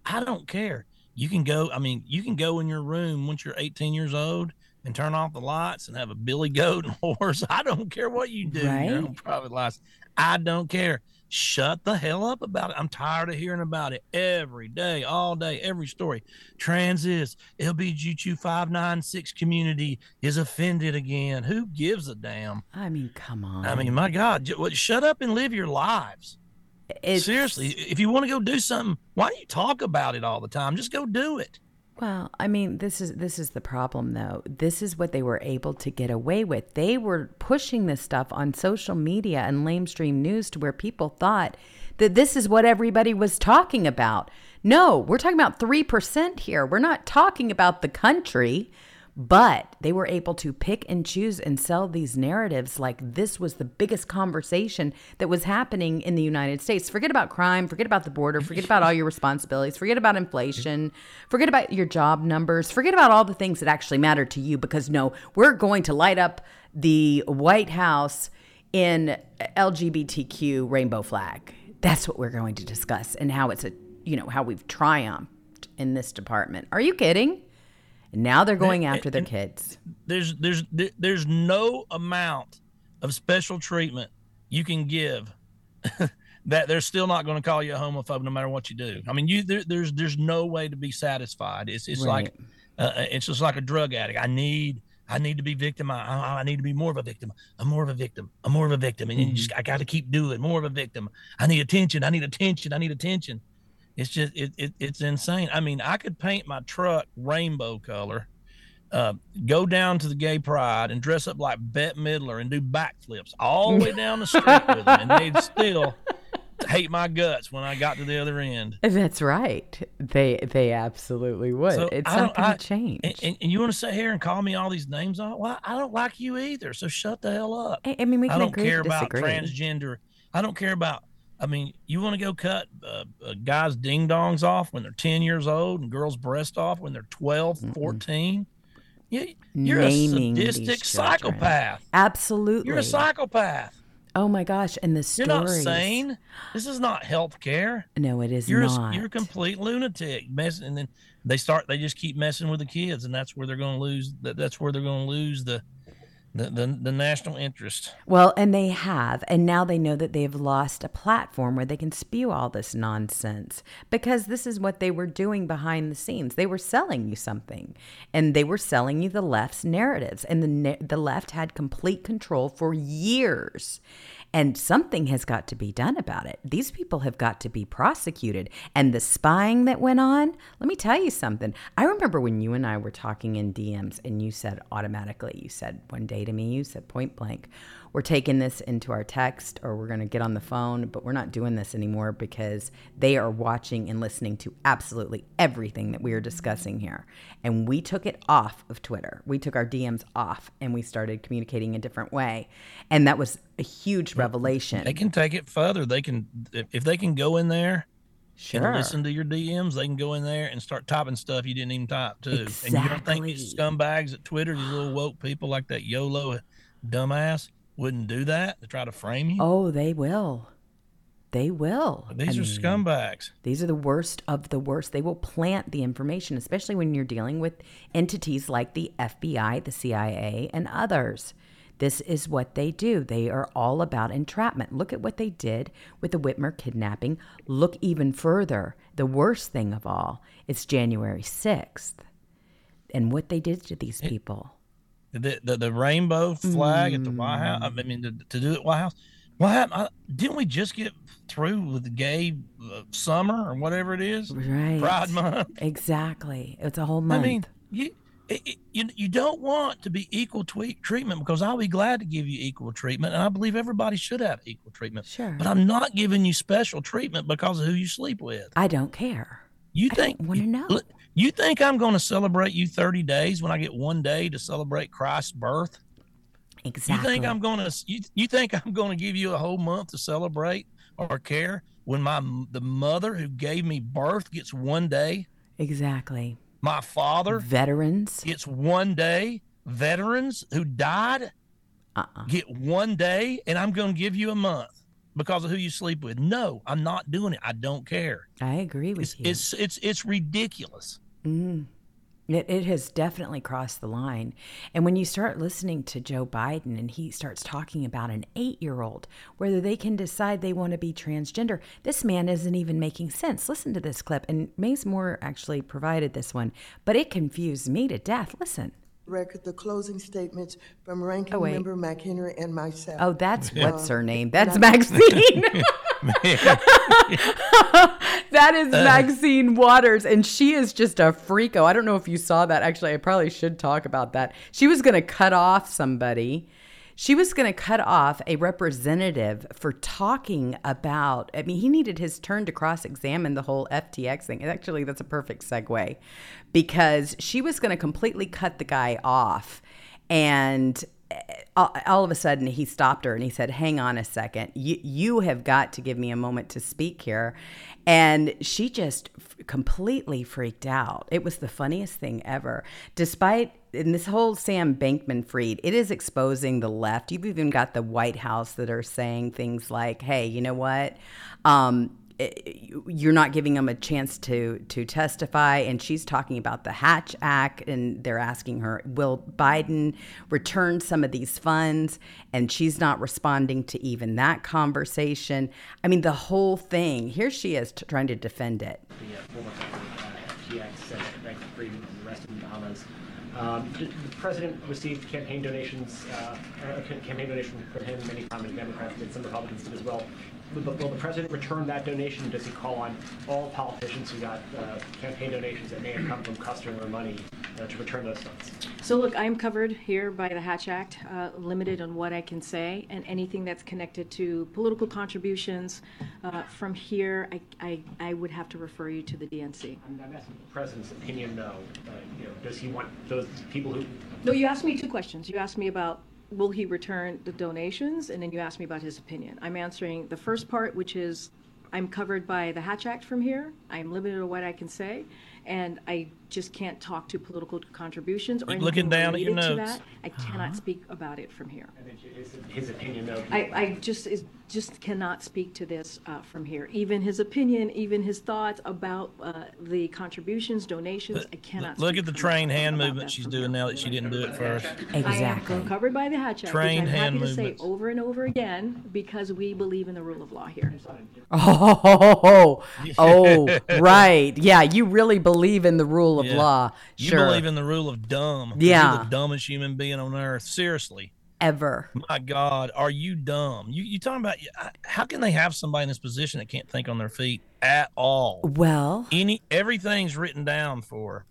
[0.10, 0.86] I don't care.
[1.16, 4.14] You can go, I mean, you can go in your room once you're 18 years
[4.14, 4.52] old
[4.86, 7.44] and turn off the lights and have a billy goat and horse.
[7.50, 9.82] I don't care what you do in your own private lives.
[10.18, 11.02] I don't care.
[11.32, 12.76] Shut the hell up about it.
[12.80, 16.24] I'm tired of hearing about it every day, all day, every story.
[16.58, 21.44] Trans is LBGQ 596 community is offended again.
[21.44, 22.64] Who gives a damn?
[22.74, 23.68] I mean, come on.
[23.68, 26.38] I mean, my God, what- shut up and live your lives.
[27.04, 30.24] It's- Seriously, if you want to go do something, why don't you talk about it
[30.24, 30.76] all the time?
[30.76, 31.60] Just go do it.
[32.02, 34.42] Well, I mean, this is this is the problem though.
[34.46, 36.74] This is what they were able to get away with.
[36.74, 41.58] They were pushing this stuff on social media and lamestream news to where people thought
[41.98, 44.32] that this is what everybody was talking about.
[44.64, 46.66] No, we're talking about 3% here.
[46.66, 48.72] We're not talking about the country.
[49.18, 53.56] But they were able to pick and choose and sell these narratives like this was
[53.56, 56.90] the biggest conversation that was happening in the United States.
[56.90, 60.92] Forget about crime, forget about the border, forget about all your responsibilities, forget about inflation,
[61.30, 64.58] forget about your job numbers, forget about all the things that actually matter to you
[64.58, 66.42] because no, we're going to light up
[66.74, 68.30] the White House
[68.72, 69.18] in
[69.58, 71.54] LGBTQ rainbow flag.
[71.82, 73.72] That's what we're going to discuss and how it's a,
[74.04, 76.68] you know, how we've triumphed in this department.
[76.72, 77.42] Are you kidding?
[78.12, 79.78] And now they're going And- after their kids.
[80.08, 80.64] There's there's
[80.98, 82.62] there's no amount
[83.02, 84.10] of special treatment
[84.50, 85.32] you can give
[86.46, 89.02] that they're still not going to call you a homophobe no matter what you do.
[89.08, 91.70] I mean, you there, there's there's no way to be satisfied.
[91.70, 92.34] It's it's like
[92.80, 94.18] Uh, it's just like a drug addict.
[94.18, 95.92] I need I need to be victim.
[95.92, 97.34] I, I need to be more of a victim.
[97.58, 98.30] I'm more of a victim.
[98.44, 99.10] I'm more of a victim.
[99.10, 99.30] And mm-hmm.
[99.30, 101.10] you just I got to keep doing more of a victim.
[101.40, 102.04] I need attention.
[102.04, 102.72] I need attention.
[102.72, 103.42] I need attention.
[104.00, 105.50] It's just it, it it's insane.
[105.54, 108.28] I mean, I could paint my truck rainbow color,
[108.94, 109.14] uh,
[109.46, 113.34] go down to the gay pride and dress up like Bette Midler and do backflips
[113.40, 115.96] all the way down the street with them, and they'd still
[116.68, 118.78] hate my guts when I got to the other end.
[118.82, 119.90] That's right.
[120.00, 121.74] They they absolutely would.
[121.74, 123.02] So it's not going to change.
[123.04, 125.20] And, and, you want to sit here and call me all these names?
[125.20, 126.74] On well, I don't like you either.
[126.74, 127.82] So shut the hell up.
[127.84, 129.98] I, I mean, we can I don't care about transgender.
[130.34, 131.04] I don't care about.
[131.40, 134.92] I mean, you want to go cut uh, uh, guys' ding dongs off when they're
[134.92, 137.74] 10 years old and girls' breast off when they're 12, Mm-mm.
[137.74, 138.46] 14?
[139.10, 141.88] You, you're Naming a sadistic psychopath.
[141.94, 142.68] Absolutely.
[142.68, 143.76] You're a psychopath.
[144.16, 144.78] Oh my gosh!
[144.82, 145.30] And the stories.
[145.30, 146.18] You're not sane.
[146.54, 147.86] This is not health care.
[147.96, 148.94] No, it is you're not.
[148.94, 150.30] A, you're a complete lunatic.
[150.30, 150.88] Messing, and then
[151.26, 151.66] they start.
[151.68, 154.14] They just keep messing with the kids, and that's where they're going to lose.
[154.22, 155.62] That's where they're going to lose the
[156.34, 157.94] the, the, the national interest.
[158.06, 161.78] Well, and they have, and now they know that they've lost a platform where they
[161.78, 166.36] can spew all this nonsense because this is what they were doing behind the scenes.
[166.36, 167.76] They were selling you something,
[168.14, 172.50] and they were selling you the left's narratives, and the the left had complete control
[172.50, 173.82] for years.
[174.32, 176.40] And something has got to be done about it.
[176.46, 178.52] These people have got to be prosecuted.
[178.76, 181.56] And the spying that went on, let me tell you something.
[181.76, 185.50] I remember when you and I were talking in DMs, and you said automatically, you
[185.50, 187.50] said one day to me, you said point blank,
[187.94, 191.04] we're taking this into our text or we're going to get on the phone, but
[191.04, 196.02] we're not doing this anymore because they are watching and listening to absolutely everything that
[196.02, 197.06] we are discussing here.
[197.44, 199.22] And we took it off of Twitter.
[199.26, 202.48] We took our DMs off and we started communicating a different way.
[202.90, 204.84] And that was a huge revelation.
[204.84, 205.86] They can take it further.
[205.86, 206.28] They can,
[206.72, 207.88] if they can go in there
[208.42, 208.68] Sure.
[208.68, 209.74] And listen to your DMs.
[209.74, 212.44] They can go in there and start typing stuff you didn't even type too.
[212.44, 212.78] Exactly.
[212.78, 216.40] And you don't think these scumbags at Twitter, these little woke people like that YOLO
[216.88, 217.50] dumbass,
[217.80, 219.38] wouldn't do that to try to frame you?
[219.40, 220.50] Oh, they will.
[221.32, 222.08] They will.
[222.16, 223.32] These I are mean, scumbags.
[223.44, 224.92] These are the worst of the worst.
[224.92, 227.62] They will plant the information, especially when you're dealing with
[227.94, 231.34] entities like the FBI, the CIA, and others.
[231.78, 233.04] This is what they do.
[233.04, 234.74] They are all about entrapment.
[234.74, 235.72] Look at what they did
[236.02, 237.18] with the Whitmer kidnapping.
[237.48, 238.76] Look even further.
[238.96, 241.94] The worst thing of all, it's January 6th.
[242.94, 244.56] And what they did to these people.
[245.12, 246.96] The, the, the rainbow flag mm.
[246.96, 247.62] at the White House.
[247.64, 248.96] I mean, to, to do it White House.
[249.38, 249.90] What happened?
[250.14, 250.92] didn't we just get
[251.30, 254.32] through with the gay uh, summer or whatever it is?
[254.32, 254.80] Right.
[254.80, 255.48] Pride Month.
[255.58, 256.58] Exactly.
[256.60, 257.24] It's a whole month.
[257.24, 257.92] I mean, you,
[258.28, 262.06] it, you, you don't want to be equal tweet treatment because I'll be glad to
[262.06, 263.14] give you equal treatment.
[263.14, 265.06] And I believe everybody should have equal treatment.
[265.06, 265.36] Sure.
[265.38, 268.50] But I'm not giving you special treatment because of who you sleep with.
[268.56, 269.44] I don't care.
[269.72, 270.68] You think, want to know.
[271.20, 274.40] You think I'm going to celebrate you 30 days when I get one day to
[274.40, 275.78] celebrate Christ's birth?
[276.64, 276.96] Exactly.
[276.96, 279.58] You think I'm going to you, you think I'm going to give you a whole
[279.58, 280.66] month to celebrate
[280.98, 285.28] or care when my the mother who gave me birth gets one day?
[285.58, 286.38] Exactly.
[286.62, 289.42] My father veterans gets one day.
[289.66, 291.34] Veterans who died
[291.98, 292.24] uh-uh.
[292.30, 294.72] get one day and I'm going to give you a month
[295.18, 296.18] because of who you sleep with.
[296.18, 297.40] No, I'm not doing it.
[297.44, 298.30] I don't care.
[298.40, 299.26] I agree with it's, you.
[299.26, 301.02] It's it's it's ridiculous.
[301.26, 301.66] Mm.
[302.30, 304.34] It, it has definitely crossed the line.
[304.74, 308.62] And when you start listening to Joe Biden and he starts talking about an eight
[308.62, 309.08] year old,
[309.38, 313.50] whether they can decide they want to be transgender, this man isn't even making sense.
[313.50, 314.28] Listen to this clip.
[314.30, 316.52] And Mace Moore actually provided this one,
[316.86, 318.36] but it confused me to death.
[318.40, 318.74] Listen
[319.10, 322.98] record the closing statements from Ranking oh, Member McHenry and myself.
[323.02, 324.30] Oh, that's what's her name.
[324.40, 325.02] That's Maxine.
[328.32, 328.84] that is uh.
[328.84, 331.66] Maxine Waters, and she is just a freako.
[331.66, 332.64] I don't know if you saw that.
[332.64, 334.34] Actually, I probably should talk about that.
[334.52, 336.48] She was going to cut off somebody.
[336.96, 341.32] She was going to cut off a representative for talking about.
[341.34, 344.44] I mean, he needed his turn to cross examine the whole FTX thing.
[344.44, 345.96] Actually, that's a perfect segue
[346.52, 349.62] because she was going to completely cut the guy off.
[350.10, 350.84] And
[351.56, 354.52] all of a sudden he stopped her and he said hang on a second.
[354.54, 357.36] You, you have got to give me a moment to speak here.
[357.86, 361.08] And she just f- completely freaked out.
[361.12, 362.64] It was the funniest thing ever.
[362.96, 367.12] Despite in this whole sam bankman fried it is exposing the left.
[367.12, 370.98] You've even got the white house that are saying things like hey you know what?
[371.46, 371.99] Um,
[372.86, 377.16] you're not giving them a chance to to testify and she's talking about the hatch
[377.22, 379.94] act and they're asking her will biden
[380.30, 381.98] return some of these funds
[382.34, 385.50] and she's not responding to even that conversation
[385.84, 389.40] i mean the whole thing here she is t- trying to defend it the uh,
[390.52, 390.66] uh,
[392.28, 392.86] in the.
[393.38, 396.36] Um, the, president received campaign donations, uh,
[396.76, 400.04] a campaign donation from him many prominent Democrats did, some Republicans did as well.
[400.56, 402.30] Will the president return that donation?
[402.32, 402.98] Does he call on
[403.28, 407.18] all politicians who got uh, campaign donations that may have come from customer money
[407.60, 408.52] uh, to return those funds?
[408.82, 412.42] So look, I'm covered here by the Hatch Act, uh, limited on what I can
[412.42, 415.84] say, and anything that's connected to political contributions
[416.24, 419.78] uh, from here, I, I, I would have to refer you to the DNC.
[419.88, 421.44] I'm, I'm asking the president's opinion, though.
[421.88, 423.86] Uh, you know, does he want those people who?
[424.24, 425.30] No, you asked me two questions.
[425.30, 426.02] You asked me about
[426.32, 429.40] will he return the donations, and then you asked me about his opinion.
[429.42, 431.32] I'm answering the first part, which is
[431.72, 433.54] I'm covered by the Hatch Act from here.
[433.70, 435.06] I'm limited on what I can say,
[435.46, 439.34] and I just can't talk to political contributions or Keep anything looking down at your
[439.36, 439.72] related to notes.
[439.74, 439.82] that.
[440.04, 441.68] I cannot speak about it from here.
[441.78, 443.24] And then his, his opinion, though.
[443.32, 446.70] I, I just is just cannot speak to this uh, from here.
[446.72, 451.78] Even his opinion, even his thoughts about uh, the contributions, donations, I cannot.
[451.78, 453.78] Look speak at the from- trained hand about movement that she's from doing now that
[453.78, 454.66] she didn't do it first.
[454.94, 457.64] I am covered by the Hatch Act, Trained which I'm hand happy to say movements.
[457.64, 460.74] over and over again because we believe in the rule of law here.
[461.32, 462.64] Oh,
[462.98, 464.36] oh, right.
[464.38, 466.38] Yeah, you really believe in the rule of Yeah.
[466.38, 466.72] law.
[466.98, 468.54] You believe in the rule of dumb.
[468.58, 468.96] Yeah.
[468.96, 470.44] You're the dumbest human being on earth.
[470.44, 471.12] Seriously.
[471.42, 471.90] Ever.
[472.10, 473.68] My God, are you dumb?
[473.70, 474.36] You you talking about
[474.84, 477.92] how can they have somebody in this position that can't think on their feet at
[477.96, 478.42] all?
[478.44, 481.26] Well, Any everything's written down for.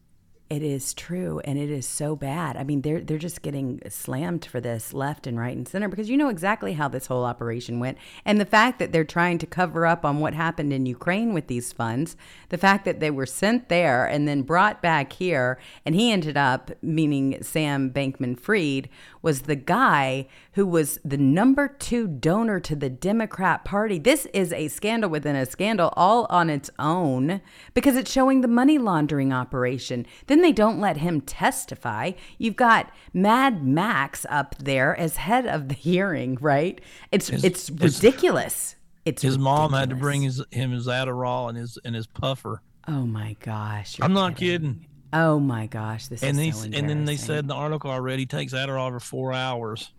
[0.51, 2.57] It is true, and it is so bad.
[2.57, 6.09] I mean, they're they're just getting slammed for this left and right and center because
[6.09, 9.47] you know exactly how this whole operation went, and the fact that they're trying to
[9.47, 12.17] cover up on what happened in Ukraine with these funds,
[12.49, 16.39] the fact that they were sent there and then brought back here, and he ended
[16.39, 18.89] up, meaning Sam Bankman-Fried,
[19.23, 23.99] was the guy who was the number two donor to the Democrat Party.
[23.99, 27.41] This is a scandal within a scandal, all on its own,
[27.75, 30.07] because it's showing the money laundering operation.
[30.27, 32.13] Then they don't let him testify.
[32.39, 36.81] You've got Mad Max up there as head of the hearing, right?
[37.13, 38.77] It's it's his- ridiculous.
[39.05, 42.61] It's his mom had to bring his him his Adderall and his and his puffer.
[42.87, 43.99] Oh my gosh!
[44.03, 44.87] I'm not kidding.
[45.13, 46.09] Oh my gosh!
[46.09, 49.01] This and is so and then they said in the article already takes Adderall for
[49.01, 49.91] four hours.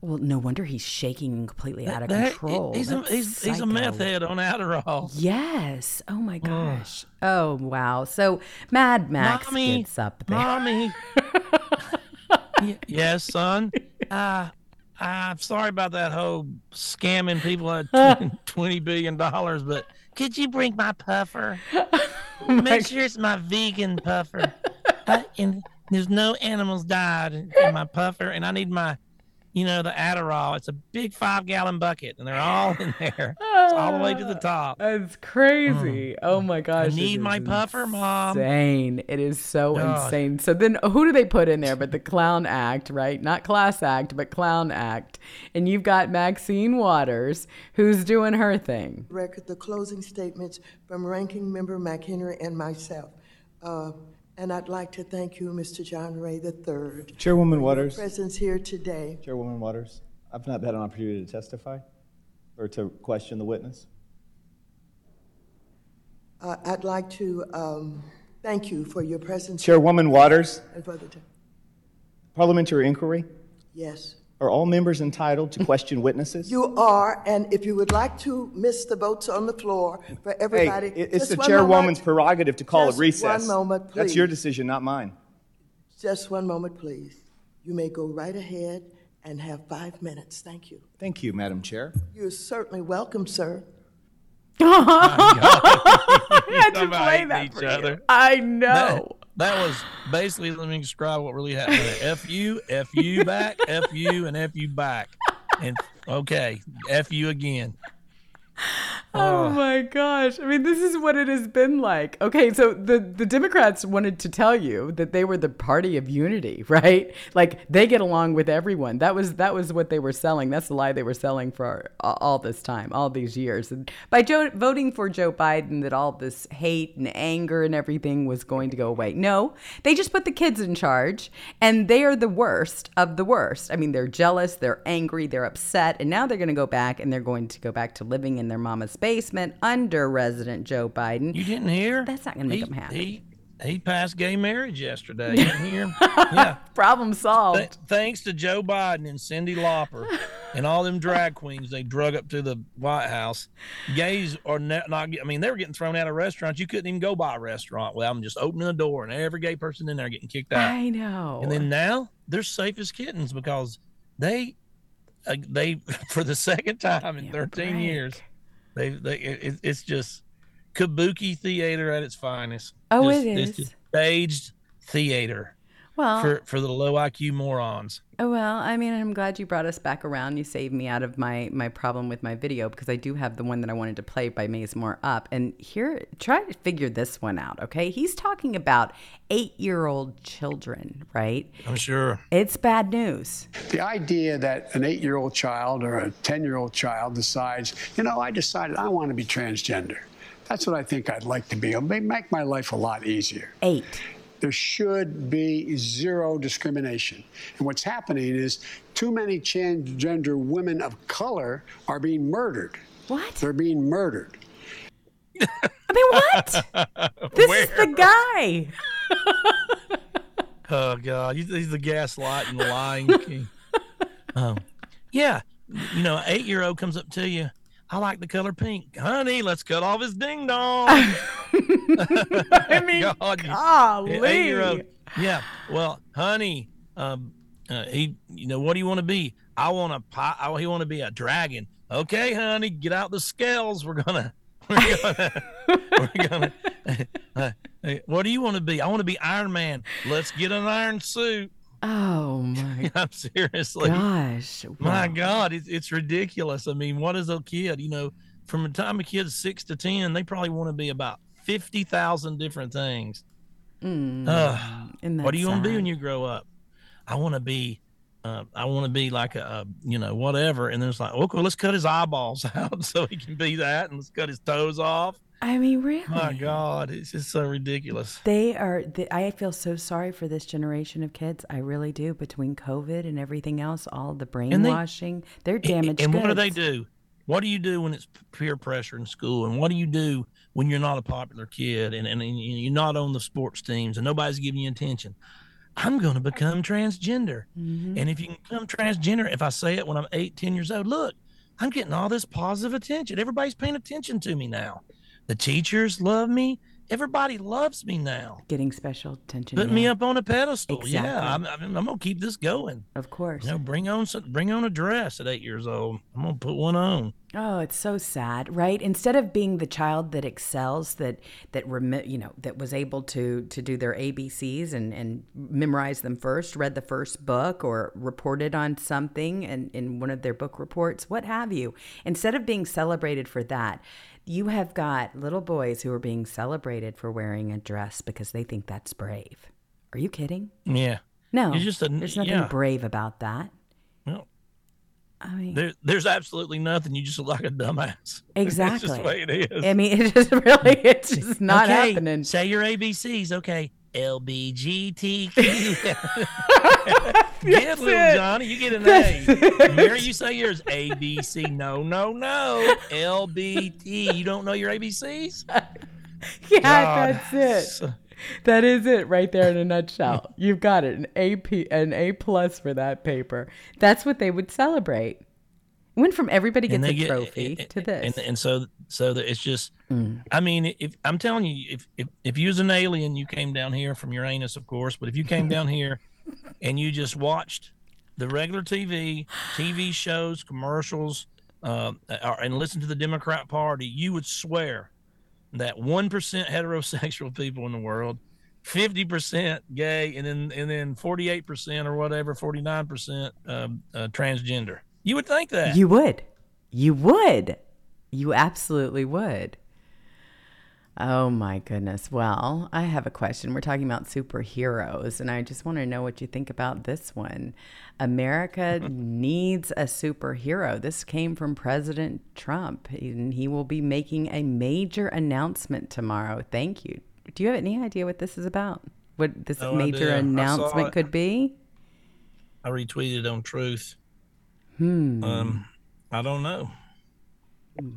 [0.00, 2.74] Well, no wonder he's shaking and completely out of That- control.
[2.74, 5.10] He's a, he's, he's a meth head on Adderall.
[5.14, 6.02] Yes.
[6.08, 7.06] Oh my gosh.
[7.22, 8.04] Oh wow.
[8.04, 8.40] So
[8.70, 10.36] Mad Max Mommy, gets up there.
[10.38, 10.92] Mommy.
[12.86, 13.72] Yes, son.
[14.10, 14.48] Uh,
[14.98, 17.86] I'm sorry about that whole scamming people at
[18.46, 21.58] twenty billion dollars, but could you bring my puffer?
[22.48, 24.52] Make sure it's my vegan puffer.
[25.06, 28.96] Uh, and there's no animals died in in my puffer, and I need my,
[29.54, 30.56] you know, the Adderall.
[30.56, 33.36] It's a big five gallon bucket, and they're all in there.
[33.40, 34.78] It's all the way to the top.
[34.78, 36.16] That's crazy.
[36.20, 36.92] Oh my gosh.
[36.92, 38.36] I need my puffer, Mom.
[38.36, 39.02] Insane.
[39.08, 40.06] It is so God.
[40.06, 40.40] insane.
[40.40, 43.22] So then who do they put in there but the clown act, right?
[43.22, 45.20] Not class act, but clown act.
[45.54, 49.06] And you've got Maxine Waters who's doing her thing.
[49.08, 53.10] Record the closing statements from Ranking Member McHenry and myself.
[53.62, 53.92] Uh,
[54.36, 55.84] And I'd like to thank you, Mr.
[55.84, 57.04] John Ray III.
[57.16, 57.96] Chairwoman for Waters.
[57.96, 59.18] Your presence here today.
[59.24, 60.00] Chairwoman Waters,
[60.32, 61.78] I've not had an opportunity to testify
[62.58, 63.86] or to question the witness.
[66.40, 68.02] Uh, I'd like to um,
[68.42, 69.62] thank you for your presence.
[69.62, 71.08] Chairwoman Waters, And for the,
[72.34, 73.24] parliamentary inquiry.
[73.72, 74.16] yes.
[74.40, 76.50] Are all members entitled to question witnesses?
[76.50, 80.34] You are, and if you would like to miss the votes on the floor for
[80.40, 80.88] everybody.
[80.88, 82.04] it- it's just the one chairwoman's moment.
[82.04, 83.38] prerogative to call Just a recess.
[83.40, 83.94] one moment, please.
[83.94, 85.12] That's your decision, not mine.
[86.00, 87.16] Just one moment, please.
[87.64, 88.82] You may go right ahead
[89.24, 90.42] and have five minutes.
[90.42, 90.80] Thank you.
[90.98, 91.94] Thank you, Madam Chair.
[92.14, 93.64] You're certainly welcome, sir.
[94.60, 97.98] I had to play that each for you.
[98.08, 99.16] I know.
[99.36, 101.80] That, was basically let me describe what really happened.
[102.00, 105.08] F you, F you back, F you, and F you back.
[105.60, 105.76] And
[106.06, 107.74] okay, F you again.
[109.16, 109.50] Oh uh.
[109.50, 110.40] my gosh.
[110.40, 112.20] I mean, this is what it has been like.
[112.20, 116.08] Okay, so the, the Democrats wanted to tell you that they were the party of
[116.08, 117.14] unity, right?
[117.32, 118.98] Like they get along with everyone.
[118.98, 120.50] That was that was what they were selling.
[120.50, 123.70] That's the lie they were selling for all, all this time, all these years.
[123.70, 128.26] And by Joe, voting for Joe Biden that all this hate and anger and everything
[128.26, 129.12] was going to go away.
[129.12, 131.30] No, they just put the kids in charge
[131.60, 133.70] and they are the worst of the worst.
[133.70, 136.98] I mean, they're jealous, they're angry, they're upset, and now they're going to go back
[136.98, 140.88] and they're going to go back to living in their mama's basement under Resident Joe
[140.88, 141.34] Biden.
[141.34, 142.04] You didn't hear?
[142.04, 142.96] That's not going to make He- them happy.
[142.96, 143.22] He
[143.62, 145.30] he passed gay marriage yesterday.
[145.38, 145.94] You didn't hear?
[146.00, 146.56] Yeah.
[146.74, 147.58] Problem solved.
[147.58, 150.06] Th- thanks to Joe Biden and Cyndi Lauper.
[150.54, 153.48] and all them drag queens they drug up to the White House.
[153.94, 155.08] Gays are ne- not.
[155.20, 156.58] I mean, they were getting thrown out of restaurants.
[156.58, 159.40] You couldn't even go by a restaurant without them just opening the door and every
[159.40, 160.72] gay person in there getting kicked out.
[160.72, 161.38] I know.
[161.42, 163.78] And then now they're safe as kittens because
[164.18, 164.56] they,
[165.28, 165.76] uh, they
[166.10, 168.14] for the second time in 13 years,
[168.74, 170.22] they they it, it's just
[170.74, 172.74] kabuki theater at its finest.
[172.90, 174.52] Oh, Just- it it's just staged
[174.82, 175.53] theater
[175.96, 178.00] Well, for for the low IQ morons.
[178.18, 180.36] Oh, well, I mean, I'm glad you brought us back around.
[180.36, 183.36] You saved me out of my my problem with my video because I do have
[183.36, 185.28] the one that I wanted to play by Maze Moore up.
[185.30, 187.90] And here, try to figure this one out, okay?
[187.90, 188.92] He's talking about
[189.30, 191.48] eight year old children, right?
[191.66, 192.20] I'm sure.
[192.30, 193.48] It's bad news.
[193.70, 197.74] The idea that an eight year old child or a 10 year old child decides,
[197.96, 199.98] you know, I decided I want to be transgender.
[200.46, 201.70] That's what I think I'd like to be.
[201.70, 203.50] It'll make my life a lot easier.
[203.62, 204.02] Eight.
[204.40, 207.24] There should be zero discrimination.
[207.58, 208.60] And what's happening is
[208.94, 212.78] too many transgender women of color are being murdered.
[213.08, 213.34] What?
[213.36, 214.36] They're being murdered.
[215.40, 215.46] I
[215.92, 217.32] mean, what?
[217.34, 218.68] this is the guy.
[220.70, 223.48] Oh God, he's, he's the gaslighting, lying king.
[224.34, 224.58] Um,
[225.12, 225.42] yeah,
[225.94, 227.50] you know, an eight year old comes up to you.
[227.90, 229.42] I like the color pink, honey.
[229.42, 230.88] Let's cut off his ding dong.
[231.52, 233.36] I mean, golly.
[233.36, 234.12] golly.
[234.28, 234.82] eight year old.
[235.18, 235.42] Yeah.
[235.70, 237.32] Well, honey, um,
[237.70, 239.34] uh, he, you know, what do you want to be?
[239.56, 240.00] I want to.
[240.00, 241.66] Pi- I, he want to be a dragon.
[241.90, 243.84] Okay, honey, get out the scales.
[243.84, 244.32] We're gonna.
[244.68, 245.42] We're gonna.
[245.68, 246.52] we're gonna.
[247.36, 247.50] uh,
[248.06, 248.80] what do you want to be?
[248.80, 249.84] I want to be Iron Man.
[250.06, 251.52] Let's get an iron suit.
[251.86, 253.88] Oh my I'm seriously.
[253.90, 254.64] gosh.
[254.78, 256.66] My God, it's, it's ridiculous.
[256.66, 257.80] I mean, what is a kid?
[257.80, 258.12] You know,
[258.46, 262.38] from the time a kid's six to 10, they probably want to be about 50,000
[262.38, 263.22] different things.
[263.82, 264.26] Mm,
[265.02, 266.46] isn't what do you want to be when you grow up?
[267.06, 267.80] I want to be,
[268.24, 270.70] uh, I want to be like a, a, you know, whatever.
[270.70, 273.90] And then it's like, okay, let's cut his eyeballs out so he can be that
[273.90, 275.20] and let's cut his toes off.
[275.44, 276.06] I mean, really?
[276.08, 278.18] My God, it's just so ridiculous.
[278.24, 278.82] They are.
[278.82, 281.44] They, I feel so sorry for this generation of kids.
[281.50, 282.14] I really do.
[282.14, 286.00] Between COVID and everything else, all the And they- brainwashing, they're damaged.
[286.00, 286.86] And what do they do?
[287.26, 289.44] What do you do when it's peer pressure in school?
[289.44, 292.72] And what do you do when you're not a popular kid and, and, and you're
[292.72, 295.14] not on the sports teams and nobody's giving you attention?
[295.76, 297.44] I'm going to become transgender.
[297.58, 297.98] Mm-hmm.
[297.98, 300.70] And if you can become transgender, if I say it when I'm eight, 10 years
[300.70, 301.14] old, look,
[301.58, 303.18] I'm getting all this positive attention.
[303.18, 304.82] Everybody's paying attention to me now.
[305.26, 306.60] The teachers love me.
[306.90, 308.38] Everybody loves me now.
[308.46, 309.56] Getting special attention.
[309.56, 309.74] Put yeah.
[309.74, 310.80] me up on a pedestal.
[310.80, 311.08] Exactly.
[311.08, 312.84] Yeah, I'm, I'm, I'm gonna keep this going.
[312.94, 313.44] Of course.
[313.44, 316.00] You know, bring on some, bring on a dress at eight years old.
[316.14, 317.14] I'm gonna put one on.
[317.36, 318.80] Oh, it's so sad, right?
[318.80, 321.18] Instead of being the child that excels, that
[321.52, 326.02] that remi- you know that was able to to do their ABCs and and memorize
[326.02, 330.34] them first, read the first book, or reported on something and in one of their
[330.34, 331.74] book reports, what have you.
[332.04, 333.82] Instead of being celebrated for that,
[334.26, 338.42] you have got little boys who are being celebrated for wearing a dress because they
[338.42, 339.50] think that's brave.
[339.92, 340.50] Are you kidding?
[340.64, 340.98] Yeah.
[341.32, 341.80] No, a- there's
[342.16, 342.46] nothing yeah.
[342.48, 343.50] brave about that.
[344.06, 344.26] No.
[345.20, 346.94] I mean, There, there's absolutely nothing.
[346.94, 348.22] You just look like a dumbass.
[348.36, 348.70] Exactly.
[348.70, 349.64] That's just the way it is.
[349.64, 352.24] I mean, it just really, it's just not okay, happening.
[352.24, 353.32] Say your ABCs.
[353.32, 353.70] Okay.
[353.94, 355.30] LBGTQ.
[357.50, 358.14] get little it.
[358.14, 358.46] Johnny.
[358.46, 359.72] You get an A.
[359.74, 360.62] Mary, you say yours.
[360.62, 361.50] ABC.
[361.50, 362.76] No, no, no.
[362.90, 364.14] LBT.
[364.14, 365.44] You don't know your ABCs?
[366.48, 367.20] Yeah, God.
[367.32, 367.90] that's it.
[368.44, 370.32] That is it right there in a nutshell.
[370.38, 370.96] You've got it.
[370.98, 373.48] An A P an A plus for that paper.
[373.78, 375.18] That's what they would celebrate.
[375.96, 378.16] Went from everybody gets And a get- trophy to this.
[378.16, 380.22] And, and so, so that it's just, mm.
[380.32, 383.52] I mean, if I'm telling you, if, if, if you was an alien, you came
[383.52, 386.00] down here from Uranus, of course, but if you came down here
[386.62, 387.72] and you just watched
[388.16, 389.26] the regular TV,
[389.56, 391.26] TV shows, commercials,
[391.62, 394.90] uh, and listened to the Democrat Party, you would swear
[395.54, 398.18] that 1% heterosexual people in the world,
[398.64, 404.80] 50% gay, and then, and then 48% or whatever, 49% um, uh, transgender.
[405.02, 405.76] You would think that.
[405.76, 406.22] You would.
[406.70, 407.56] You would.
[408.10, 409.56] You absolutely would.
[410.96, 412.12] Oh my goodness.
[412.12, 413.52] Well, I have a question.
[413.52, 417.16] We're talking about superheroes, and I just want to know what you think about this
[417.16, 417.52] one.
[417.98, 420.80] America needs a superhero.
[420.80, 426.44] This came from President Trump, and he will be making a major announcement tomorrow.
[426.52, 427.00] Thank you.
[427.34, 428.82] Do you have any idea what this is about?
[429.16, 430.18] What this No major idea.
[430.18, 431.56] Announcement could be?
[432.62, 433.96] I retweeted on Truth.
[434.78, 435.24] Hmm.
[435.24, 435.66] Um,
[436.12, 436.70] I don't know.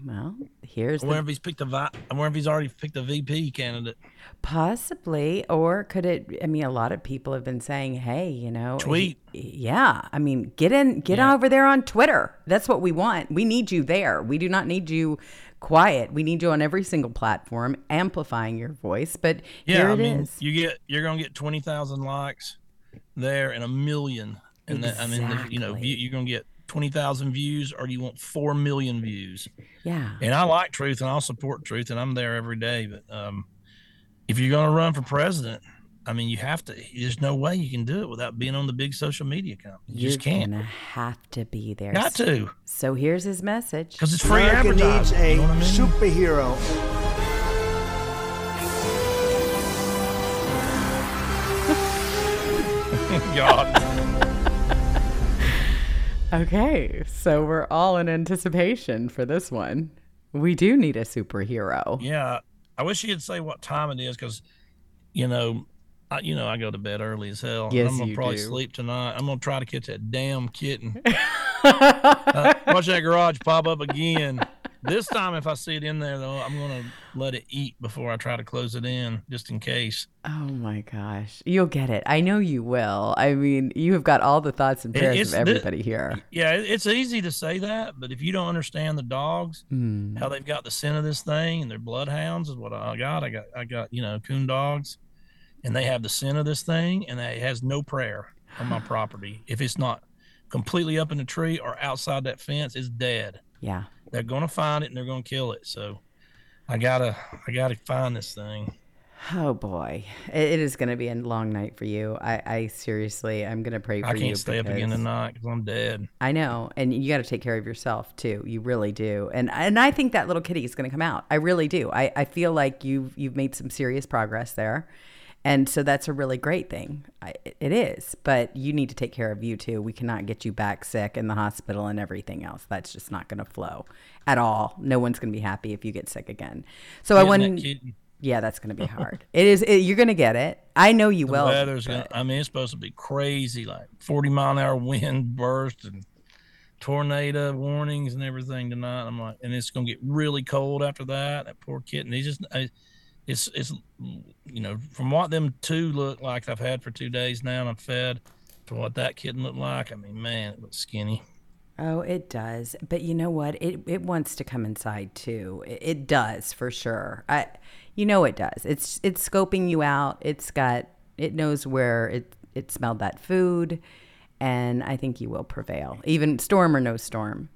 [0.05, 2.69] Well, here's I wonder the if he's picked a vi- I wonder if he's already
[2.69, 3.97] picked a VP candidate.
[4.41, 6.39] Possibly, or could it?
[6.41, 9.17] I mean, a lot of people have been saying, "Hey, you know, Tweet.
[9.33, 12.33] yeah, I mean, get in, get over there on Twitter.
[12.47, 13.31] That's what we want.
[13.31, 14.23] We need you there.
[14.23, 15.19] We do not need you
[15.59, 16.11] quiet.
[16.11, 19.15] We need you on every single platform, amplifying your voice.
[19.15, 20.35] But Yeah, I mean, is.
[20.39, 22.57] you get you're gonna get twenty thousand likes
[23.15, 27.31] there and a million, and that I mean, you know, you're gonna get twenty thousand
[27.33, 29.47] views, or do you want four million views?
[29.83, 30.11] Yeah.
[30.21, 32.87] And I like truth, and I'll support truth, and I'm there every day.
[32.87, 33.45] But um,
[34.27, 35.63] if you're gonna run for president,
[36.05, 36.75] I mean, you have to.
[36.95, 39.81] There's no way you can do it without being on the big social media company.
[39.87, 40.51] You You're just can't.
[40.51, 41.91] gonna have to be there.
[41.93, 42.49] Got to.
[42.65, 43.93] So here's his message.
[43.93, 45.63] Because it's free America needs a you know what I mean?
[45.63, 46.57] superhero.
[53.35, 53.76] God.
[56.33, 59.91] Okay, so we're all in anticipation for this one.
[60.33, 62.01] We do need a superhero.
[62.01, 62.39] Yeah,
[62.77, 64.41] I wish you'd say what time it is because,
[65.13, 65.65] you know,
[66.11, 67.69] I, you know I go to bed early as hell.
[67.71, 68.43] Yes, I'm gonna you probably do.
[68.43, 69.13] sleep tonight.
[69.17, 71.01] I'm gonna try to catch that damn kitten.
[71.63, 74.39] Uh, watch that garage pop up again.
[74.83, 76.83] This time, if I see it in there, though, I'm gonna
[77.17, 80.07] let it eat before I try to close it in, just in case.
[80.25, 81.41] Oh my gosh.
[81.45, 82.03] You'll get it.
[82.05, 83.13] I know you will.
[83.17, 86.21] I mean, you have got all the thoughts and prayers it's of the- everybody here.
[86.31, 90.17] Yeah, it's easy to say that, but if you don't understand the dogs, Mm.
[90.19, 93.23] how they've got the scent of this thing, and they're bloodhounds is what I got.
[93.23, 94.97] I got, I got, you know, coon dogs,
[95.63, 98.79] and they have the scent of this thing, and it has no prayer on my
[98.91, 99.43] property.
[99.47, 100.03] If it's not
[100.49, 103.41] completely up in the tree or outside that fence, it's dead.
[103.59, 103.83] Yeah.
[104.11, 105.67] They're gonna find it and they're gonna kill it.
[105.67, 105.99] So,
[106.69, 107.15] I gotta,
[107.47, 108.73] I gotta find this thing.
[109.33, 110.05] Oh boy.
[110.31, 112.17] It, is going to be a long night for you.
[112.21, 114.13] I, I seriously, I'm going to pray for you.
[114.13, 114.25] I you.
[114.27, 116.07] can't stay up again tonight because I'm dead.
[116.21, 118.43] I know, and you got to take care of yourself too.
[118.45, 121.25] You really do, and and I think that little kitty is going to come out.
[121.29, 121.91] I really do.
[121.91, 124.87] I, I feel like you've you've made some serious progress there,
[125.47, 127.05] and so that's a really great thing.
[127.21, 129.81] I, it is, but you need to take care of you too.
[129.81, 132.65] We cannot get you back sick in the hospital and everything else.
[132.67, 133.85] That's just not going to flow
[134.27, 134.75] at all.
[134.77, 136.65] No one's going to be happy if you get sick again.
[137.01, 137.65] So I that wouldn't.
[138.19, 139.23] Yeah, that's going to be hard.
[139.31, 139.61] it is.
[139.61, 140.59] It, you're going to get it.
[140.75, 141.45] I know you The will.
[141.45, 142.07] weather's gonna.
[142.11, 146.03] I mean, it's supposed to be crazy, like 40 mile an hour wind burst and
[146.81, 149.03] tornado warnings and everything tonight.
[149.03, 151.45] I'm like, and it's gonna get really cold after that.
[151.45, 152.11] That poor kitten.
[152.11, 152.69] He just, I,
[153.27, 153.73] it's, it's,
[154.45, 157.69] you know, from what them two look like I've had for two days now, and
[157.69, 158.21] I'm fed
[158.67, 159.91] to what that kitten looked like.
[159.91, 161.21] I mean, man, it looks skinny.
[161.79, 162.75] Oh, it does.
[162.87, 163.61] But you know what?
[163.61, 165.63] It it wants to come inside too.
[165.67, 167.23] It, it does for sure.
[167.29, 167.47] I,
[167.95, 168.65] you know, it does.
[168.65, 170.17] It's it's scoping you out.
[170.21, 173.79] It's got it knows where it it smelled that food,
[174.39, 177.49] and I think you will prevail, even storm or no storm.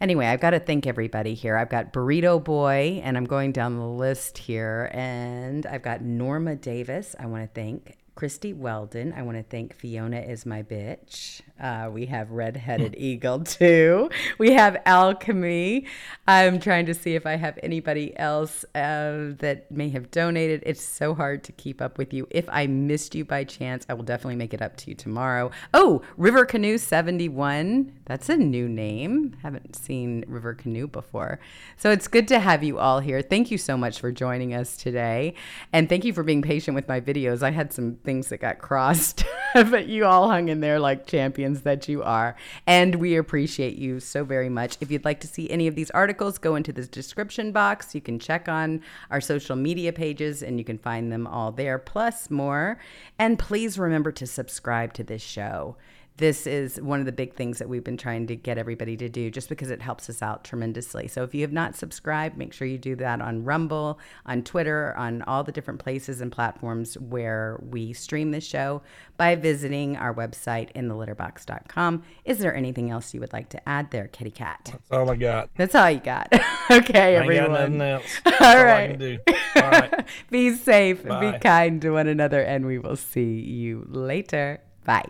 [0.00, 1.56] Anyway, I've got to thank everybody here.
[1.56, 6.54] I've got Burrito Boy, and I'm going down the list here, and I've got Norma
[6.54, 7.16] Davis.
[7.18, 7.96] I want to thank.
[8.18, 9.14] Christy Weldon.
[9.16, 11.40] I want to thank Fiona is my bitch.
[11.60, 14.10] Uh, we have Redheaded Eagle too.
[14.38, 15.86] We have Alchemy.
[16.26, 20.64] I'm trying to see if I have anybody else uh, that may have donated.
[20.66, 22.26] It's so hard to keep up with you.
[22.30, 25.52] If I missed you by chance, I will definitely make it up to you tomorrow.
[25.72, 28.00] Oh, River Canoe 71.
[28.06, 29.36] That's a new name.
[29.44, 31.38] Haven't seen River Canoe before.
[31.76, 33.22] So it's good to have you all here.
[33.22, 35.34] Thank you so much for joining us today.
[35.72, 37.44] And thank you for being patient with my videos.
[37.44, 39.22] I had some things that got crossed,
[39.54, 42.34] but you all hung in there like champions that you are.
[42.66, 44.78] And we appreciate you so very much.
[44.80, 47.94] If you'd like to see any of these articles, go into the description box.
[47.94, 48.80] You can check on
[49.10, 52.80] our social media pages and you can find them all there, plus more.
[53.18, 55.76] And please remember to subscribe to this show
[56.18, 59.08] this is one of the big things that we've been trying to get everybody to
[59.08, 61.06] do just because it helps us out tremendously.
[61.06, 64.94] So if you have not subscribed, make sure you do that on Rumble, on Twitter,
[64.96, 68.82] on all the different places and platforms where we stream this show
[69.16, 72.02] by visiting our website inthelitterbox.com.
[72.24, 74.58] Is there anything else you would like to add there, Kitty Cat?
[74.64, 75.50] That's all I got.
[75.56, 76.32] That's all you got.
[76.70, 77.52] okay, I got everyone.
[77.52, 78.20] nothing else.
[78.26, 78.90] All That's all I right.
[78.90, 79.18] can do.
[79.56, 80.06] All right.
[80.30, 81.32] be safe, Bye.
[81.32, 84.60] be kind to one another, and we will see you later.
[84.84, 85.08] Bye.